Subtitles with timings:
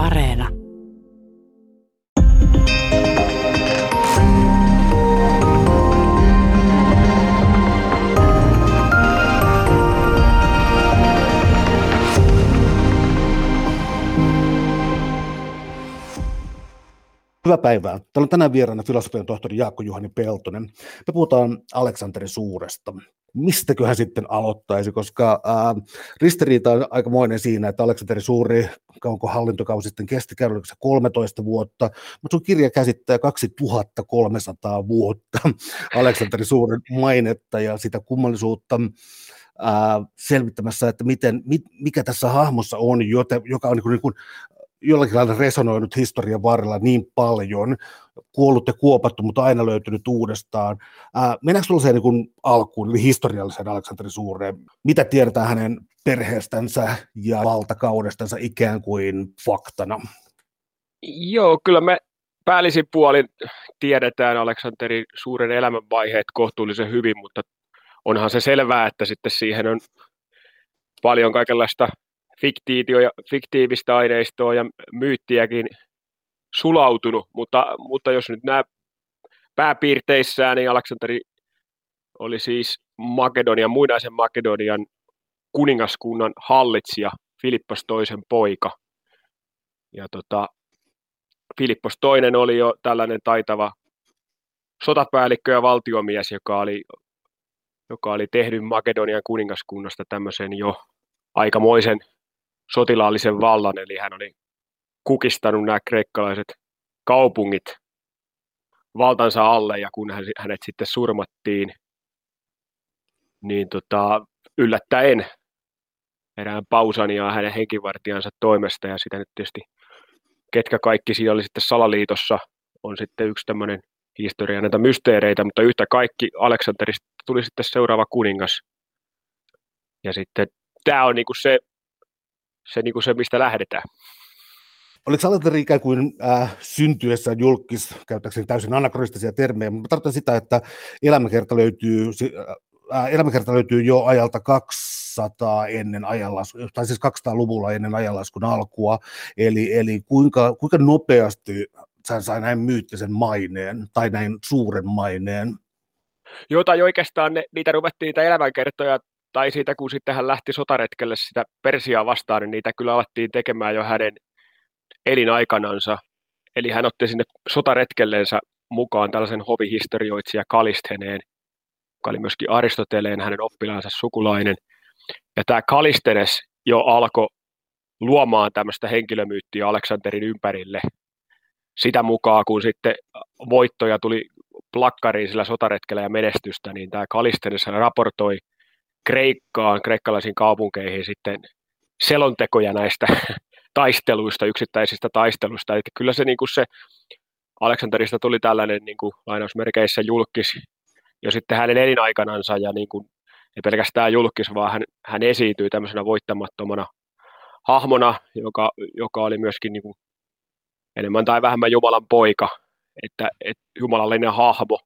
[0.00, 0.48] Areena.
[17.44, 17.98] Hyvää päivää.
[17.98, 20.62] Täällä on tänään vieraana filosofian tohtori Jaakko Juhani Peltonen.
[21.06, 22.92] Me puhutaan Aleksanteri Suuresta.
[23.34, 25.74] Mistäköhän sitten aloittaisi, koska ää,
[26.20, 28.68] ristiriita on aikamoinen siinä, että Aleksanteri Suuri,
[29.04, 30.34] onko hallintokausi sitten kesti
[30.78, 31.90] 13 vuotta,
[32.22, 35.38] mutta sun kirja käsittää 2300 vuotta
[36.00, 38.80] Aleksanteri Suuren mainetta ja sitä kummallisuutta
[39.58, 44.02] ää, selvittämässä, että miten, mit, mikä tässä hahmossa on, jote, joka on niin kuin, niin
[44.02, 44.14] kuin
[44.82, 47.76] jollakin lailla resonoinut historian varrella niin paljon,
[48.32, 50.78] kuollut ja kuopattu, mutta aina löytynyt uudestaan.
[51.14, 54.56] Ää, mennäänkö tuollaiseen niin alkuun, eli historiallisen Aleksanteri Suureen?
[54.84, 60.00] Mitä tiedetään hänen perheestänsä ja valtakaudestansa ikään kuin faktana?
[61.02, 61.98] Joo, kyllä me
[62.44, 63.28] päällisin puolin
[63.80, 67.42] tiedetään Aleksanteri Suuren elämänvaiheet kohtuullisen hyvin, mutta
[68.04, 69.80] onhan se selvää, että sitten siihen on
[71.02, 71.88] paljon kaikenlaista
[73.30, 75.66] fiktiivistä aineistoa ja myyttiäkin
[76.54, 78.62] sulautunut, mutta, mutta jos nyt nämä
[79.56, 81.20] pääpiirteissään, niin Aleksanteri
[82.18, 84.86] oli siis Makedonian, muinaisen Makedonian
[85.52, 87.10] kuningaskunnan hallitsija,
[87.42, 88.70] Filippos toisen poika.
[89.92, 90.46] Ja tota,
[91.58, 93.72] Filippos toinen oli jo tällainen taitava
[94.84, 96.82] sotapäällikkö ja valtiomies, joka oli,
[97.90, 100.74] joka oli tehnyt Makedonian kuningaskunnasta tämmöisen jo
[101.34, 101.98] aikamoisen
[102.72, 104.32] sotilaallisen vallan, eli hän oli
[105.04, 106.52] kukistanut nämä kreikkalaiset
[107.04, 107.62] kaupungit
[108.98, 111.72] valtansa alle, ja kun hänet sitten surmattiin,
[113.42, 114.26] niin tota,
[114.58, 115.26] yllättäen
[116.36, 119.60] erään pausan ja hänen henkivartijansa toimesta, ja sitä nyt tietysti
[120.52, 122.38] ketkä kaikki siinä oli sitten salaliitossa,
[122.82, 123.80] on sitten yksi tämmöinen
[124.18, 128.60] historia näitä mysteereitä, mutta yhtä kaikki Aleksanterista tuli sitten seuraava kuningas.
[130.04, 130.46] Ja sitten
[130.84, 131.58] tämä on niinku se
[132.72, 133.82] se, niin kuin se, mistä lähdetään.
[135.06, 140.60] Oliko Salanteri ikään kuin äh, syntyessä julkis, käyttääkseni täysin anakronistisia termejä, mutta tarkoitan sitä, että
[141.02, 142.10] elämäkerta löytyy,
[142.94, 148.98] äh, elämäkerta löytyy jo ajalta 200 ennen ajanlaskua, tai siis 200-luvulla ennen ajanlaskun alkua,
[149.36, 151.66] eli, eli kuinka, kuinka nopeasti
[152.10, 155.54] hän sai näin myyttisen maineen, tai näin suuren maineen?
[156.50, 158.98] Joo, tai oikeastaan ne, niitä ruvettiin niitä elämänkertoja
[159.32, 163.74] tai siitä, kun sitten hän lähti sotaretkelle sitä Persiaa vastaan, niin niitä kyllä alettiin tekemään
[163.74, 164.12] jo hänen
[165.06, 165.98] elinaikanansa.
[166.56, 168.38] Eli hän otti sinne sotaretkelleensä
[168.70, 171.20] mukaan tällaisen hovihistorioitsija Kalistheneen,
[171.98, 174.54] joka oli myöskin Aristoteleen hänen oppilaansa sukulainen.
[175.36, 177.26] Ja tämä Kalistenes jo alkoi
[178.00, 180.80] luomaan tämmöistä henkilömyyttiä Aleksanterin ympärille.
[181.76, 182.94] Sitä mukaan, kun sitten
[183.50, 184.24] voittoja tuli
[184.72, 188.38] plakkariin sillä sotaretkellä ja menestystä, niin tämä Kalistenes raportoi
[189.06, 191.36] Kreikkaan, kreikkalaisiin kaupunkeihin sitten
[192.02, 193.06] selontekoja näistä
[193.74, 195.74] taisteluista, yksittäisistä taisteluista.
[195.74, 196.64] Eli kyllä se, niin kuin se
[197.60, 200.52] Aleksanterista tuli tällainen niin kuin, lainausmerkeissä julkis
[201.22, 203.06] jo sitten hänen elinaikanansa ja niin kuin,
[203.56, 206.86] ei pelkästään julkis, vaan hän, hän esiintyi tämmöisenä voittamattomana
[207.68, 209.94] hahmona, joka, joka oli myöskin niin kuin,
[210.96, 212.48] enemmän tai vähemmän Jumalan poika,
[213.02, 214.78] että, että jumalallinen hahmo,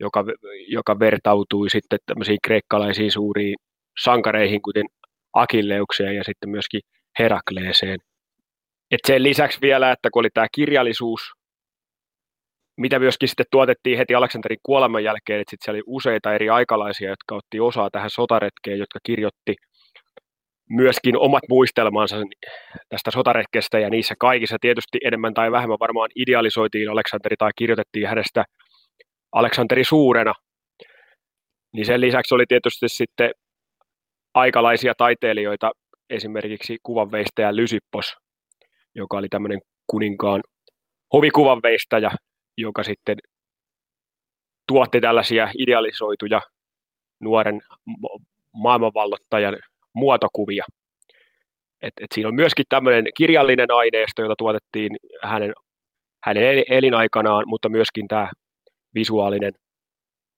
[0.00, 0.24] joka,
[0.68, 3.56] joka vertautui sitten tämmöisiin kreikkalaisiin suuriin
[4.02, 4.86] sankareihin, kuten
[5.32, 6.80] Akilleukseen ja sitten myöskin
[7.18, 7.98] Herakleeseen.
[8.90, 11.20] Et sen lisäksi vielä, että kun oli tämä kirjallisuus,
[12.76, 17.10] mitä myöskin sitten tuotettiin heti Aleksanterin kuoleman jälkeen, että sitten siellä oli useita eri aikalaisia,
[17.10, 19.54] jotka otti osaa tähän sotaretkeen, jotka kirjoitti
[20.70, 22.16] myöskin omat muistelmansa
[22.88, 28.44] tästä sotaretkestä ja niissä kaikissa tietysti enemmän tai vähemmän varmaan idealisoitiin Aleksanteri tai kirjoitettiin hänestä
[29.32, 30.34] Aleksanteri Suurena.
[31.72, 33.30] Niin sen lisäksi oli tietysti sitten
[34.34, 35.70] aikalaisia taiteilijoita,
[36.10, 38.16] esimerkiksi kuvanveistäjä Lysippos,
[38.94, 40.42] joka oli tämmöinen kuninkaan
[41.12, 42.10] hovikuvanveistäjä,
[42.56, 43.16] joka sitten
[44.68, 46.40] tuotti tällaisia idealisoituja
[47.20, 47.60] nuoren
[48.52, 49.56] maailmanvallottajan
[49.94, 50.64] muotokuvia.
[51.82, 55.52] Et, et siinä on myöskin tämmöinen kirjallinen aineisto, jota tuotettiin hänen,
[56.24, 58.30] hänen elinaikanaan, mutta myöskin tämä
[58.94, 59.52] visuaalinen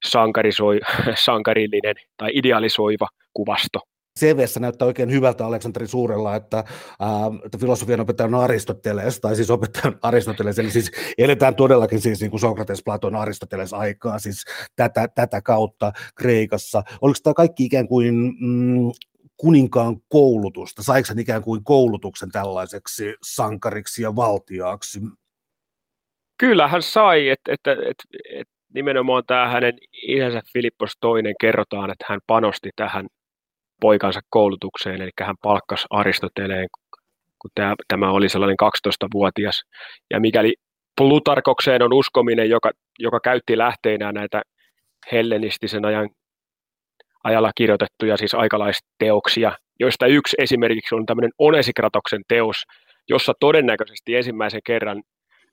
[0.04, 0.80] sankarisoi,
[1.24, 3.80] sankarillinen tai idealisoiva kuvasto.
[4.20, 6.56] CVssä näyttää oikein hyvältä Aleksanteri Suurella, että,
[7.00, 7.08] ää,
[7.44, 12.30] että filosofian opettaja on Aristoteles, tai siis opettaja Aristoteles, eli siis eletään todellakin siis niin
[12.30, 14.44] kuin Sokrates, Platon, Aristoteles aikaa, siis
[14.76, 16.82] tätä, tätä kautta Kreikassa.
[17.00, 18.90] Oliko tämä kaikki ikään kuin mm,
[19.36, 20.82] kuninkaan koulutusta?
[20.82, 25.00] Saiko hän ikään kuin koulutuksen tällaiseksi sankariksi ja valtiaaksi?
[26.38, 28.04] Kyllä hän sai, että, että, että,
[28.34, 33.06] että nimenomaan tämä hänen isänsä Filippos toinen kerrotaan, että hän panosti tähän
[33.82, 36.68] poikansa koulutukseen, eli hän palkkasi Aristoteleen,
[37.38, 39.62] kun tämä, tämä oli sellainen 12-vuotias.
[40.10, 40.54] Ja mikäli
[40.96, 44.42] Plutarkokseen on uskominen, joka, joka käytti lähteinä näitä
[45.12, 46.08] hellenistisen ajan
[47.24, 52.56] ajalla kirjoitettuja siis aikalaisteoksia, joista yksi esimerkiksi on tämmöinen Onesikratoksen teos,
[53.08, 55.02] jossa todennäköisesti ensimmäisen kerran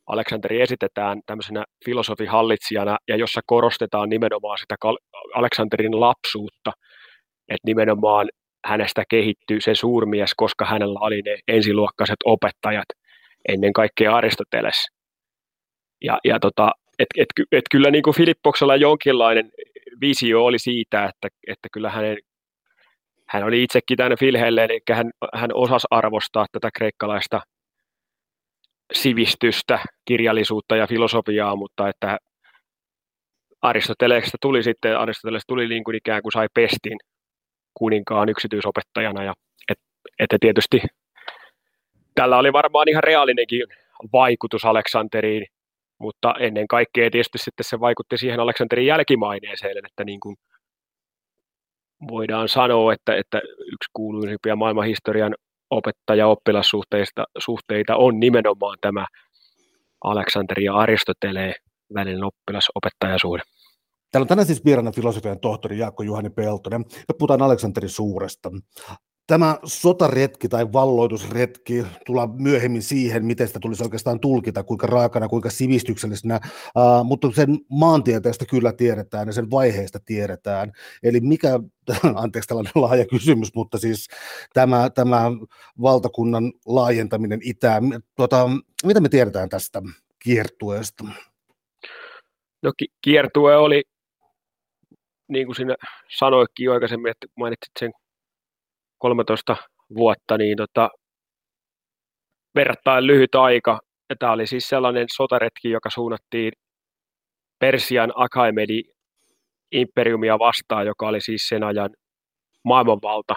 [0.08, 4.76] Aleksanteri esitetään tämmöisenä filosofihallitsijana ja jossa korostetaan nimenomaan sitä
[5.36, 6.72] Aleksanterin lapsuutta,
[7.50, 8.30] että nimenomaan
[8.66, 12.86] hänestä kehittyy se suurmies, koska hänellä oli ne ensiluokkaiset opettajat,
[13.48, 14.88] ennen kaikkea Aristoteles.
[16.04, 19.52] Ja, ja tota, et, et, et kyllä niin kuin Filippoksella jonkinlainen
[20.02, 22.18] visio oli siitä, että, että kyllä hänen,
[23.28, 27.42] hän oli itsekin tänne Filhelleen, eli hän, hän osasi arvostaa tätä kreikkalaista
[28.94, 32.18] sivistystä, kirjallisuutta ja filosofiaa, mutta että
[33.62, 36.98] Aristoteleesta tuli sitten, Aristoteles tuli niin kuin ikään kuin sai pestin
[37.80, 39.34] kuninkaan yksityisopettajana ja
[39.72, 39.86] että
[40.20, 40.82] et tietysti
[42.16, 43.68] tällä oli varmaan ihan reaalinenkin
[44.14, 45.46] vaikutus Aleksanteriin,
[46.00, 50.36] mutta ennen kaikkea tietysti sitten se vaikutti siihen Aleksanterin jälkimaineeseen, että niin kuin
[52.12, 55.36] voidaan sanoa, että, että yksi kuuluisimpia maailman historian
[55.70, 59.06] opettaja-oppilassuhteita suhteita on nimenomaan tämä
[60.04, 61.54] Aleksanteri ja Aristotelee
[61.94, 63.42] välinen oppilas-opettajasuhde.
[64.12, 66.82] Täällä on tänään siis vieraana filosofian tohtori Jaakko Juhani Peltonen.
[66.82, 68.52] Me puhutaan Aleksanterin suuresta
[69.30, 75.50] tämä sotaretki tai valloitusretki, tulla myöhemmin siihen, miten sitä tulisi oikeastaan tulkita, kuinka raakana, kuinka
[75.50, 76.40] sivistyksellisenä,
[76.76, 80.72] uh, mutta sen maantieteestä kyllä tiedetään ja sen vaiheesta tiedetään.
[81.04, 81.60] Eli mikä,
[82.16, 84.08] anteeksi tällainen laaja kysymys, mutta siis
[84.54, 85.22] tämä, tämä
[85.82, 87.84] valtakunnan laajentaminen itään,
[88.16, 88.50] tuota,
[88.86, 89.82] mitä me tiedetään tästä
[90.20, 91.04] kiertueesta?
[92.62, 93.84] No ki- kiertue oli,
[95.30, 95.76] niin kuin sinä
[96.18, 97.92] sanoitkin jo aikaisemmin, että mainitsit sen
[98.98, 99.58] 13
[99.96, 100.90] vuotta, niin tota,
[102.56, 103.80] verrattain lyhyt aika.
[104.10, 106.52] Ja tämä oli siis sellainen sotaretki, joka suunnattiin
[107.60, 108.82] Persian Akaimedi
[109.72, 111.90] imperiumia vastaan, joka oli siis sen ajan
[112.64, 113.36] maailmanvalta,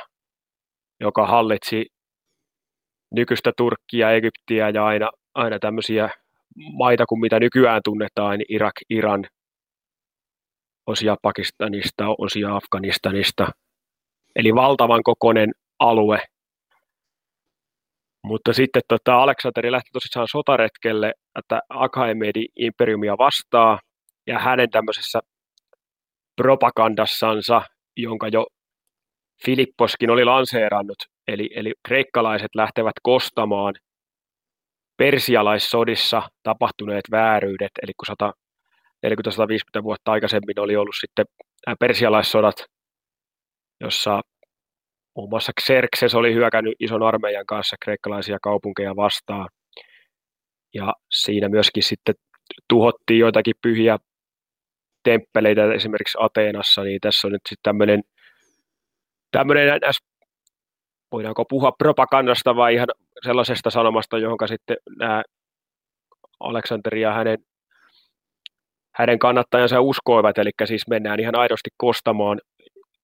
[1.00, 1.86] joka hallitsi
[3.14, 6.10] nykyistä Turkkia, Egyptiä ja aina, aina tämmöisiä
[6.72, 9.26] maita kuin mitä nykyään tunnetaan, niin Irak, Iran,
[10.86, 13.48] osia Pakistanista, osia Afganistanista–
[14.36, 16.22] eli valtavan kokoinen alue.
[18.24, 23.80] Mutta sitten tota, Aleksanteri lähti tosissaan sotaretkelle, että Akaemedi imperiumia vastaa,
[24.26, 25.20] ja hänen tämmöisessä
[26.36, 27.62] propagandassansa,
[27.96, 28.46] jonka jo
[29.44, 30.98] Filipposkin oli lanseerannut,
[31.28, 33.74] eli, eli kreikkalaiset lähtevät kostamaan
[34.96, 38.06] persialaissodissa tapahtuneet vääryydet, eli kun
[39.06, 41.26] 140-150 vuotta aikaisemmin oli ollut sitten
[41.80, 42.56] persialaissodat
[43.82, 44.20] jossa
[45.16, 49.48] muun muassa Xerxes oli hyökännyt ison armeijan kanssa kreikkalaisia kaupunkeja vastaan.
[50.74, 52.14] Ja siinä myöskin sitten
[52.68, 53.98] tuhottiin joitakin pyhiä
[55.02, 58.02] temppeleitä esimerkiksi Ateenassa, niin tässä on nyt sitten tämmöinen,
[59.30, 59.80] tämmöinen
[61.12, 62.88] voidaanko puhua propagandasta vai ihan
[63.24, 65.22] sellaisesta sanomasta, johon sitten nämä
[66.40, 67.38] Aleksanteri ja hänen,
[68.94, 72.40] hänen kannattajansa uskoivat, eli siis mennään ihan aidosti kostamaan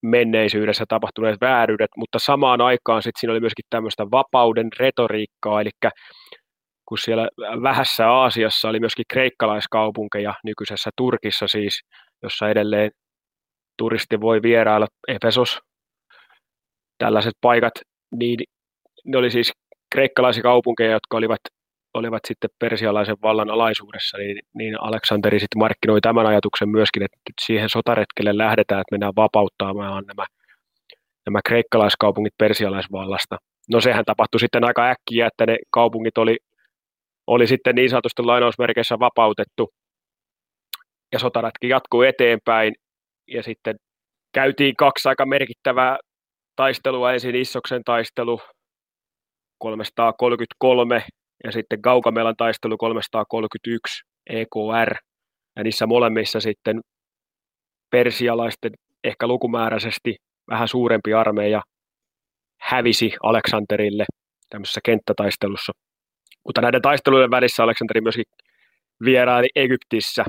[0.01, 5.69] menneisyydessä tapahtuneet vääryydet, mutta samaan aikaan sitten siinä oli myöskin tämmöistä vapauden retoriikkaa, eli
[6.85, 7.29] kun siellä
[7.63, 11.81] vähässä Aasiassa oli myöskin kreikkalaiskaupunkeja, nykyisessä Turkissa siis,
[12.23, 12.91] jossa edelleen
[13.77, 15.59] turisti voi vierailla, Efesos,
[16.97, 17.73] tällaiset paikat,
[18.15, 18.39] niin
[19.05, 19.51] ne oli siis
[19.91, 21.39] kreikkalaisia kaupunkeja, jotka olivat
[21.99, 27.35] olivat sitten persialaisen vallan alaisuudessa, niin, niin Aleksanteri sitten markkinoi tämän ajatuksen myöskin, että nyt
[27.41, 30.25] siihen sotaretkelle lähdetään, että mennään vapauttamaan nämä,
[31.25, 33.37] nämä kreikkalaiskaupungit persialaisvallasta.
[33.73, 36.37] No sehän tapahtui sitten aika äkkiä, että ne kaupungit oli,
[37.27, 39.69] oli sitten niin sanotusti lainausmerkeissä vapautettu,
[41.11, 42.73] ja sotaretki jatkuu eteenpäin,
[43.27, 43.75] ja sitten
[44.33, 45.97] käytiin kaksi aika merkittävää
[46.55, 48.41] taistelua, ensin Issoksen taistelu
[49.59, 51.03] 333
[51.43, 54.95] ja sitten Gaukamelan taistelu 331 EKR,
[55.55, 56.81] ja niissä molemmissa sitten
[57.91, 58.71] persialaisten
[59.03, 60.15] ehkä lukumääräisesti
[60.49, 61.61] vähän suurempi armeija
[62.61, 64.05] hävisi Aleksanterille
[64.49, 65.73] tämmöisessä kenttätaistelussa.
[66.45, 68.25] Mutta näiden taistelujen välissä Aleksanteri myöskin
[69.05, 70.25] vieraili Egyptissä,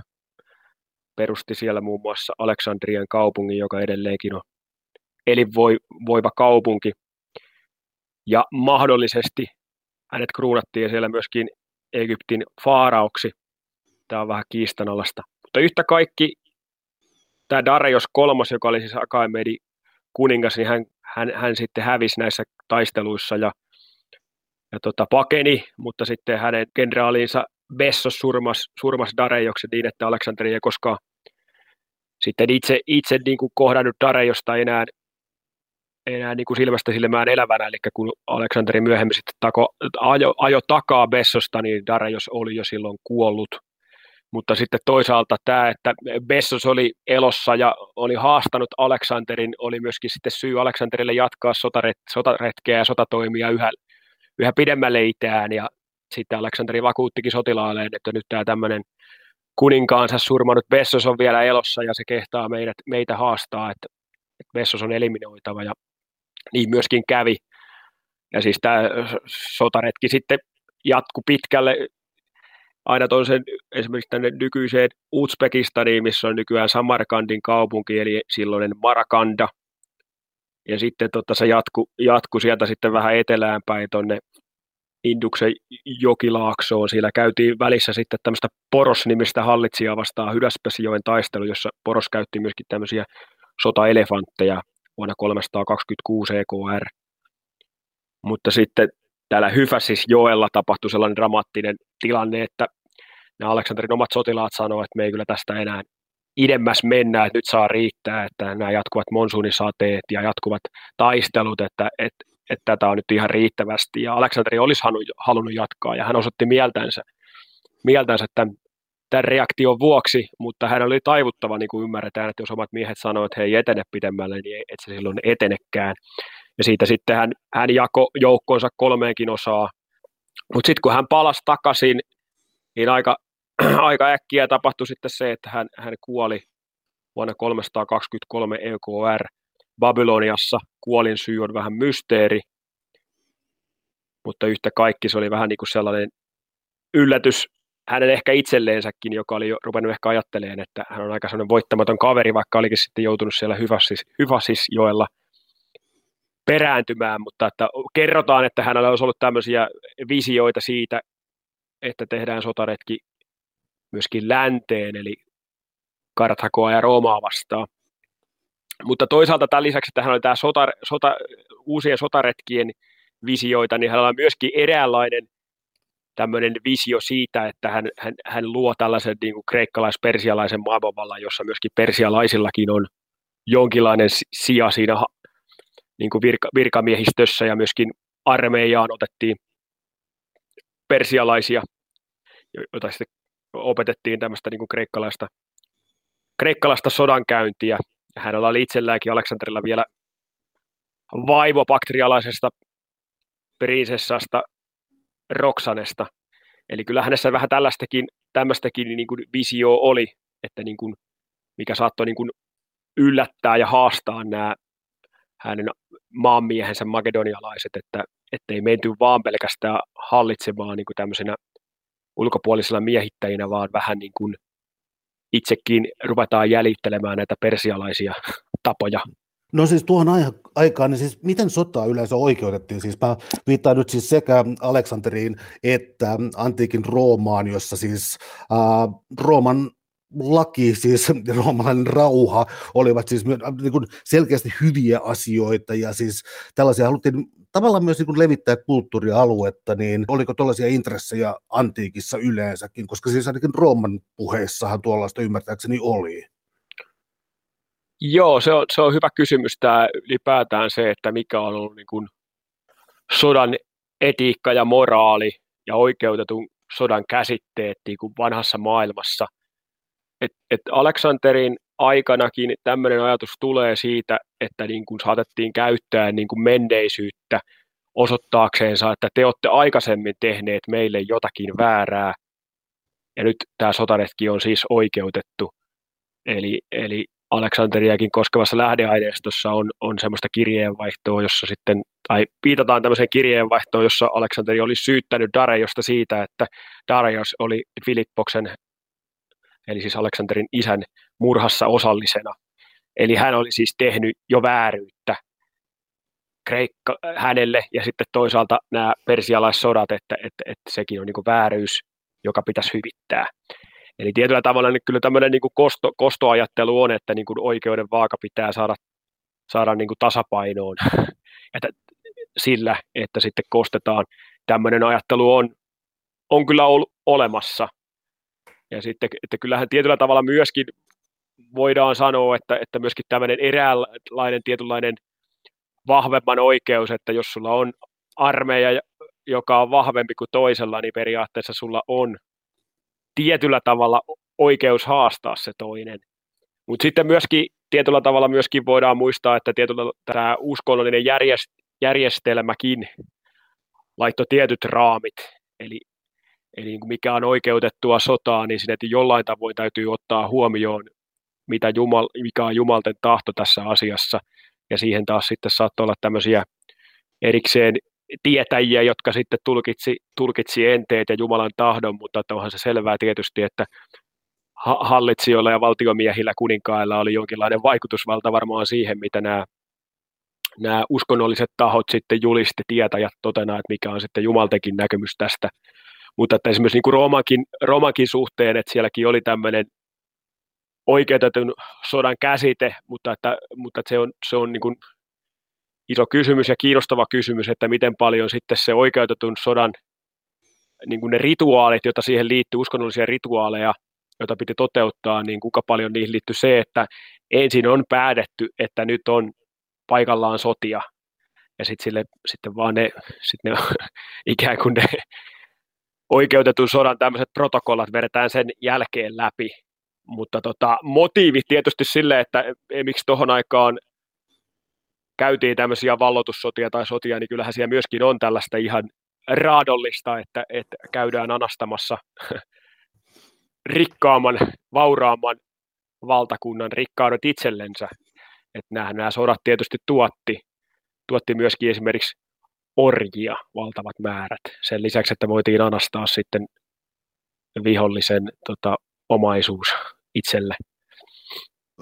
[1.16, 4.40] perusti siellä muun muassa Aleksandrian kaupungin, joka edelleenkin on
[5.26, 6.92] elinvoiva kaupunki.
[8.26, 9.46] ja mahdollisesti
[10.12, 11.48] hänet kruunattiin siellä myöskin
[11.92, 13.30] Egyptin faarauksi.
[14.08, 15.22] Tämä on vähän kiistanalasta.
[15.42, 16.32] Mutta yhtä kaikki
[17.48, 19.56] tämä Darius kolmas, joka oli siis Akaemedi
[20.12, 23.52] kuningas, niin hän, hän, hän sitten hävisi näissä taisteluissa ja,
[24.72, 27.44] ja tota, pakeni, mutta sitten hänen kenraaliinsa
[27.76, 30.98] Bessos surmas, surmas Darejoksen niin, että Aleksanteri ei koskaan
[32.20, 34.84] sitten itse, itse niin kuin kohdannut Darejosta enää,
[36.06, 39.68] enää niin kuin silmästä silmään elävänä, eli kun Aleksanteri myöhemmin sitten tako,
[40.00, 43.48] ajo, ajo takaa Bessosta, niin Darejos oli jo silloin kuollut.
[44.32, 45.94] Mutta sitten toisaalta tämä, että
[46.26, 52.78] Bessos oli elossa ja oli haastanut Aleksanterin, oli myöskin sitten syy Aleksanterille jatkaa sotaret, sotaretkeä
[52.78, 53.70] ja sotatoimia yhä,
[54.38, 55.52] yhä pidemmälle itään.
[55.52, 55.68] Ja
[56.14, 58.82] sitten Aleksanteri vakuuttikin sotilaalleen, että nyt tämä tämmöinen
[59.56, 63.86] kuninkaansa surmanut Bessos on vielä elossa ja se kehtaa meidät, meitä haastaa, että,
[64.40, 65.72] että Bessos on eliminoitava ja
[66.52, 67.36] niin myöskin kävi.
[68.32, 68.82] Ja siis tämä
[69.56, 70.38] sotaretki sitten
[70.84, 71.76] jatku pitkälle
[72.84, 73.42] aina toisen
[73.74, 79.48] esimerkiksi tänne nykyiseen Uzbekistaniin, missä on nykyään Samarkandin kaupunki, eli silloinen Marakanda.
[80.68, 84.18] Ja sitten tota, se jatku, jatku sieltä sitten vähän etelään päin tuonne
[85.04, 85.52] Induksen
[86.00, 86.88] jokilaaksoon.
[86.88, 93.04] Siellä käytiin välissä sitten tämmöistä Poros-nimistä hallitsijaa vastaan Hydäspäsijoen taistelu, jossa Poros käytti myöskin tämmöisiä
[93.62, 94.62] sotaelefantteja
[95.00, 96.84] vuonna 326 EKR.
[98.26, 98.88] Mutta sitten
[99.28, 102.66] täällä Hyfäsis joella tapahtui sellainen dramaattinen tilanne, että
[103.38, 105.82] nämä Aleksanterin omat sotilaat sanoivat, että me ei kyllä tästä enää
[106.36, 110.60] idemmäs mennä, että nyt saa riittää, että nämä jatkuvat monsuunisateet ja jatkuvat
[110.96, 114.02] taistelut, että, että, että tätä on nyt ihan riittävästi.
[114.02, 114.82] Ja Aleksanteri olisi
[115.16, 117.02] halunnut jatkaa ja hän osoitti mieltänsä,
[117.84, 118.54] mieltänsä tämän,
[119.10, 123.32] tämän reaktion vuoksi, mutta hän oli taivuttava, niin kuin ymmärretään, että jos omat miehet sanoivat,
[123.32, 125.94] että he ei etene pidemmälle, niin et se silloin etenekään.
[126.58, 129.68] Ja siitä sitten hän, hän jako joukkoonsa kolmeenkin osaa.
[130.54, 132.00] Mutta sitten kun hän palasi takaisin,
[132.76, 133.16] niin aika,
[133.90, 136.40] aika äkkiä tapahtui sitten se, että hän, hän kuoli
[137.16, 139.24] vuonna 323 EKR
[139.80, 140.58] Babyloniassa.
[140.80, 142.40] Kuolin syy on vähän mysteeri,
[144.26, 146.08] mutta yhtä kaikki se oli vähän niin kuin sellainen
[146.94, 147.46] yllätys
[147.88, 151.98] hänen ehkä itselleensäkin, joka oli jo ruvennut ehkä ajatteleen, että hän on aika sellainen voittamaton
[151.98, 155.06] kaveri, vaikka olikin sitten joutunut siellä Hyvasis, Hyvasisjoella
[156.44, 159.68] perääntymään, mutta että kerrotaan, että hänellä olisi ollut tämmöisiä
[160.08, 161.00] visioita siitä,
[161.82, 162.98] että tehdään sotaretki
[163.92, 165.16] myöskin länteen, eli
[166.14, 167.66] Karthakoa ja Roomaa vastaan.
[168.84, 171.16] Mutta toisaalta tämän lisäksi, että hän oli tämä sota, sota,
[171.66, 172.70] uusien sotaretkien
[173.26, 175.28] visioita, niin hänellä on myöskin eräänlainen
[176.20, 181.70] tämmöinen visio siitä, että hän, hän, hän luo tällaisen niin kuin kreikkalais-persialaisen maailmanvallan, jossa myöskin
[181.76, 182.86] persialaisillakin on
[183.46, 184.94] jonkinlainen sija siinä
[185.98, 187.90] niin kuin virka, virkamiehistössä ja myöskin
[188.24, 189.36] armeijaan otettiin
[190.88, 191.62] persialaisia,
[192.54, 193.06] joita sitten
[193.54, 195.26] opetettiin tämmöistä niin kuin kreikkalaista,
[196.38, 197.78] kreikkalaista sodankäyntiä.
[198.18, 199.84] Hänellä oli itselläänkin Aleksanterilla vielä
[201.26, 202.48] vaivo baktrialaisesta
[203.58, 204.42] prinsessasta
[205.30, 206.06] Roksanesta.
[206.68, 210.06] Eli kyllä hänessä vähän tällaistakin, tämmöistäkin niin kuin visio oli,
[210.42, 210.94] että niin kuin,
[211.58, 212.30] mikä saattoi niin kuin
[212.96, 214.54] yllättää ja haastaa nämä
[215.40, 215.66] hänen
[216.14, 218.04] maanmiehensä makedonialaiset, että
[218.48, 221.34] ei menty vaan pelkästään hallitsemaan niin kuin tämmöisenä
[222.16, 224.34] ulkopuolisilla miehittäjinä, vaan vähän niin kuin
[225.32, 228.12] itsekin ruvetaan jäljittelemään näitä persialaisia
[228.62, 229.00] tapoja.
[229.52, 232.80] No siis tuohon aikaan, niin siis miten sotaa yleensä oikeutettiin?
[232.80, 233.16] Siis mä
[233.46, 238.18] viittaan nyt siis sekä Aleksanteriin että antiikin Roomaan, jossa siis
[238.52, 239.70] äh, Rooman
[240.20, 241.08] laki, siis
[241.44, 246.22] roomalainen rauha, olivat siis niin kuin selkeästi hyviä asioita ja siis
[246.54, 253.10] tällaisia haluttiin tavallaan myös niin kuin levittää kulttuurialuetta, niin oliko tällaisia intressejä antiikissa yleensäkin, koska
[253.10, 256.24] siis ainakin Rooman puheissahan tuollaista ymmärtääkseni oli.
[258.00, 259.52] Joo, se on, se on hyvä kysymys.
[259.60, 262.08] Tämä ylipäätään se, että mikä on ollut niin kuin
[263.12, 263.56] sodan
[264.00, 265.30] etiikka ja moraali
[265.66, 269.26] ja oikeutetun sodan käsitteet niin kuin vanhassa maailmassa–
[270.20, 276.42] et, et Aleksanterin aikanakin tämmöinen ajatus tulee siitä, että niin kuin saatettiin käyttää niin kuin
[276.42, 277.40] menneisyyttä
[277.94, 282.14] osoittaakseensa, että te olette aikaisemmin tehneet meille jotakin väärää,
[283.16, 285.50] ja nyt tämä sotaretki on siis oikeutettu.
[286.26, 293.84] Eli, eli Aleksanteriakin koskevassa lähdeaineistossa on, on semmoista kirjeenvaihtoa, jossa sitten, tai viitataan tämmöiseen kirjeenvaihtoon,
[293.84, 296.46] jossa Aleksanteri oli syyttänyt Darejosta siitä, että
[296.88, 298.50] Darejos oli Filippoksen
[299.68, 300.82] eli siis Aleksanterin isän
[301.20, 302.32] murhassa osallisena.
[302.96, 305.16] Eli hän oli siis tehnyt jo vääryyttä
[306.46, 311.80] Kreikka hänelle ja sitten toisaalta nämä persialaissodat, että, että, että sekin on niin vääryys,
[312.24, 313.26] joka pitäisi hyvittää.
[314.00, 318.16] Eli tietyllä tavalla niin kyllä tämmöinen niin kosto, kostoajattelu on, että niin kuin oikeuden vaaka
[318.20, 318.74] pitää saada,
[319.52, 320.76] saada niin kuin tasapainoon
[321.54, 321.68] että
[322.38, 324.04] sillä, että sitten kostetaan.
[324.46, 325.48] Tämmöinen ajattelu on,
[326.30, 327.68] on kyllä ollut olemassa.
[328.70, 330.64] Ja sitten, että kyllähän tietyllä tavalla myöskin
[331.54, 334.94] voidaan sanoa, että, että myöskin tämmöinen eräänlainen tietynlainen
[335.86, 337.72] vahvemman oikeus, että jos sulla on
[338.16, 338.80] armeija,
[339.26, 342.16] joka on vahvempi kuin toisella, niin periaatteessa sulla on
[343.14, 344.00] tietyllä tavalla
[344.38, 345.98] oikeus haastaa se toinen.
[346.66, 351.04] Mutta sitten myöskin tietyllä tavalla myöskin voidaan muistaa, että tietyllä tämä uskonnollinen
[351.80, 352.88] järjestelmäkin
[353.96, 355.14] laittoi tietyt raamit,
[355.60, 355.80] eli,
[356.56, 360.84] eli niin mikä on oikeutettua sotaa, niin siinä jollain tavoin täytyy ottaa huomioon,
[361.46, 364.18] mitä Jumal, mikä on Jumalten tahto tässä asiassa,
[364.70, 366.42] ja siihen taas sitten saattoi olla tämmöisiä
[367.22, 367.74] erikseen
[368.22, 373.64] tietäjiä, jotka sitten tulkitsi, tulkitsi enteet ja Jumalan tahdon, mutta onhan se selvää tietysti, että
[374.64, 379.44] hallitsijoilla ja valtiomiehillä kuninkailla oli jonkinlainen vaikutusvalta varmaan siihen, mitä nämä,
[380.58, 385.48] nämä uskonnolliset tahot sitten julisti tietäjät totena, että mikä on sitten Jumaltekin näkemys tästä.
[386.16, 389.64] Mutta että esimerkiksi niin kuin Roomankin, Roomankin suhteen, että sielläkin oli tämmöinen
[390.86, 391.54] oikeutetun
[391.90, 394.76] sodan käsite, mutta, että, mutta että se on, se on niin kuin
[395.90, 399.72] iso kysymys ja kiinnostava kysymys, että miten paljon sitten se oikeutetun sodan
[400.86, 403.74] niin kuin ne rituaalit, joita siihen liittyy, uskonnollisia rituaaleja,
[404.20, 406.86] joita piti toteuttaa, niin kuinka paljon niihin liittyy se, että
[407.30, 409.32] ensin on päätetty, että nyt on
[409.86, 410.80] paikallaan sotia,
[411.58, 412.90] ja sitten sille, sitten vaan ne,
[413.22, 413.50] sit ne
[414.26, 414.84] ikään kuin ne
[416.10, 419.50] oikeutetun sodan tämmöiset protokollat vedetään sen jälkeen läpi,
[420.06, 422.44] mutta tota, motiivit tietysti sille, että
[422.84, 423.78] miksi tuohon aikaan
[425.20, 428.84] käytiin tämmöisiä vallotussotia tai sotia, niin kyllähän siellä myöskin on tällaista ihan
[429.28, 431.96] raadollista, että, että käydään anastamassa
[433.76, 434.38] rikkaamman,
[434.74, 435.36] vauraamman
[436.06, 437.88] valtakunnan rikkaudet itsellensä.
[438.54, 440.40] Että nämä, nämä sodat tietysti tuotti,
[441.08, 442.18] tuotti myöskin esimerkiksi
[442.76, 444.44] orjia valtavat määrät.
[444.62, 446.46] Sen lisäksi, että voitiin anastaa sitten
[447.64, 448.76] vihollisen tota,
[449.08, 449.68] omaisuus
[450.14, 450.54] itselle.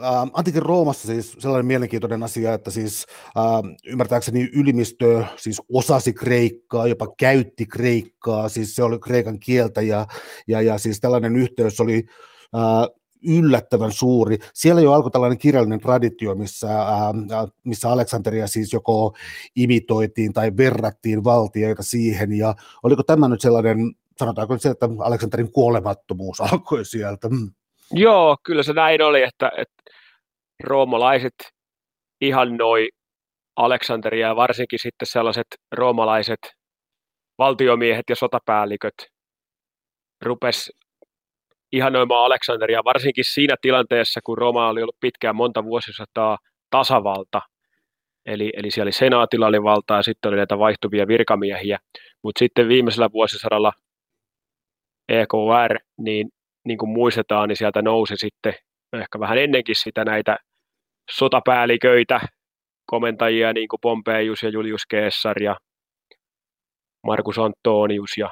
[0.02, 3.06] Ähm, antiikin Roomassa siis sellainen mielenkiintoinen asia, että siis
[3.37, 3.44] äh,
[3.87, 10.06] ymmärtääkseni ylimistö siis osasi kreikkaa, jopa käytti kreikkaa, siis se oli kreikan kieltä ja,
[10.48, 12.06] ja, ja siis tällainen yhteys oli
[12.54, 12.61] äh,
[13.26, 14.38] yllättävän suuri.
[14.54, 19.16] Siellä jo alkoi tällainen kirjallinen traditio, missä, äh, missä Aleksanteria siis joko
[19.56, 23.78] imitoitiin tai verrattiin valtioita siihen, ja oliko tämä nyt sellainen,
[24.18, 27.28] sanotaanko se, että Aleksanterin kuolemattomuus alkoi sieltä?
[27.28, 27.50] Mm.
[27.92, 29.78] Joo, kyllä se näin oli, että, että
[30.64, 31.35] roomalaiset
[32.21, 32.88] ihannoi
[33.57, 36.38] Aleksanteria ja varsinkin sitten sellaiset roomalaiset
[37.38, 38.94] valtiomiehet ja sotapäälliköt
[40.23, 40.73] rupes
[41.73, 46.38] ihannoimaan Aleksanteria, varsinkin siinä tilanteessa, kun Rooma oli ollut pitkään monta vuosisataa
[46.71, 47.40] tasavalta,
[48.27, 51.79] eli, eli siellä oli senaatilla oli valtaa ja sitten oli näitä vaihtuvia virkamiehiä,
[52.23, 53.73] mutta sitten viimeisellä vuosisadalla
[55.09, 56.29] EKR, niin
[56.66, 58.55] niin kuin muistetaan, niin sieltä nousi sitten
[58.92, 60.37] ehkä vähän ennenkin sitä näitä
[61.11, 62.21] sotapäälliköitä,
[62.87, 65.57] komentajia niin kuin Pompeius ja Julius Caesar ja
[67.07, 68.31] Markus Antonius ja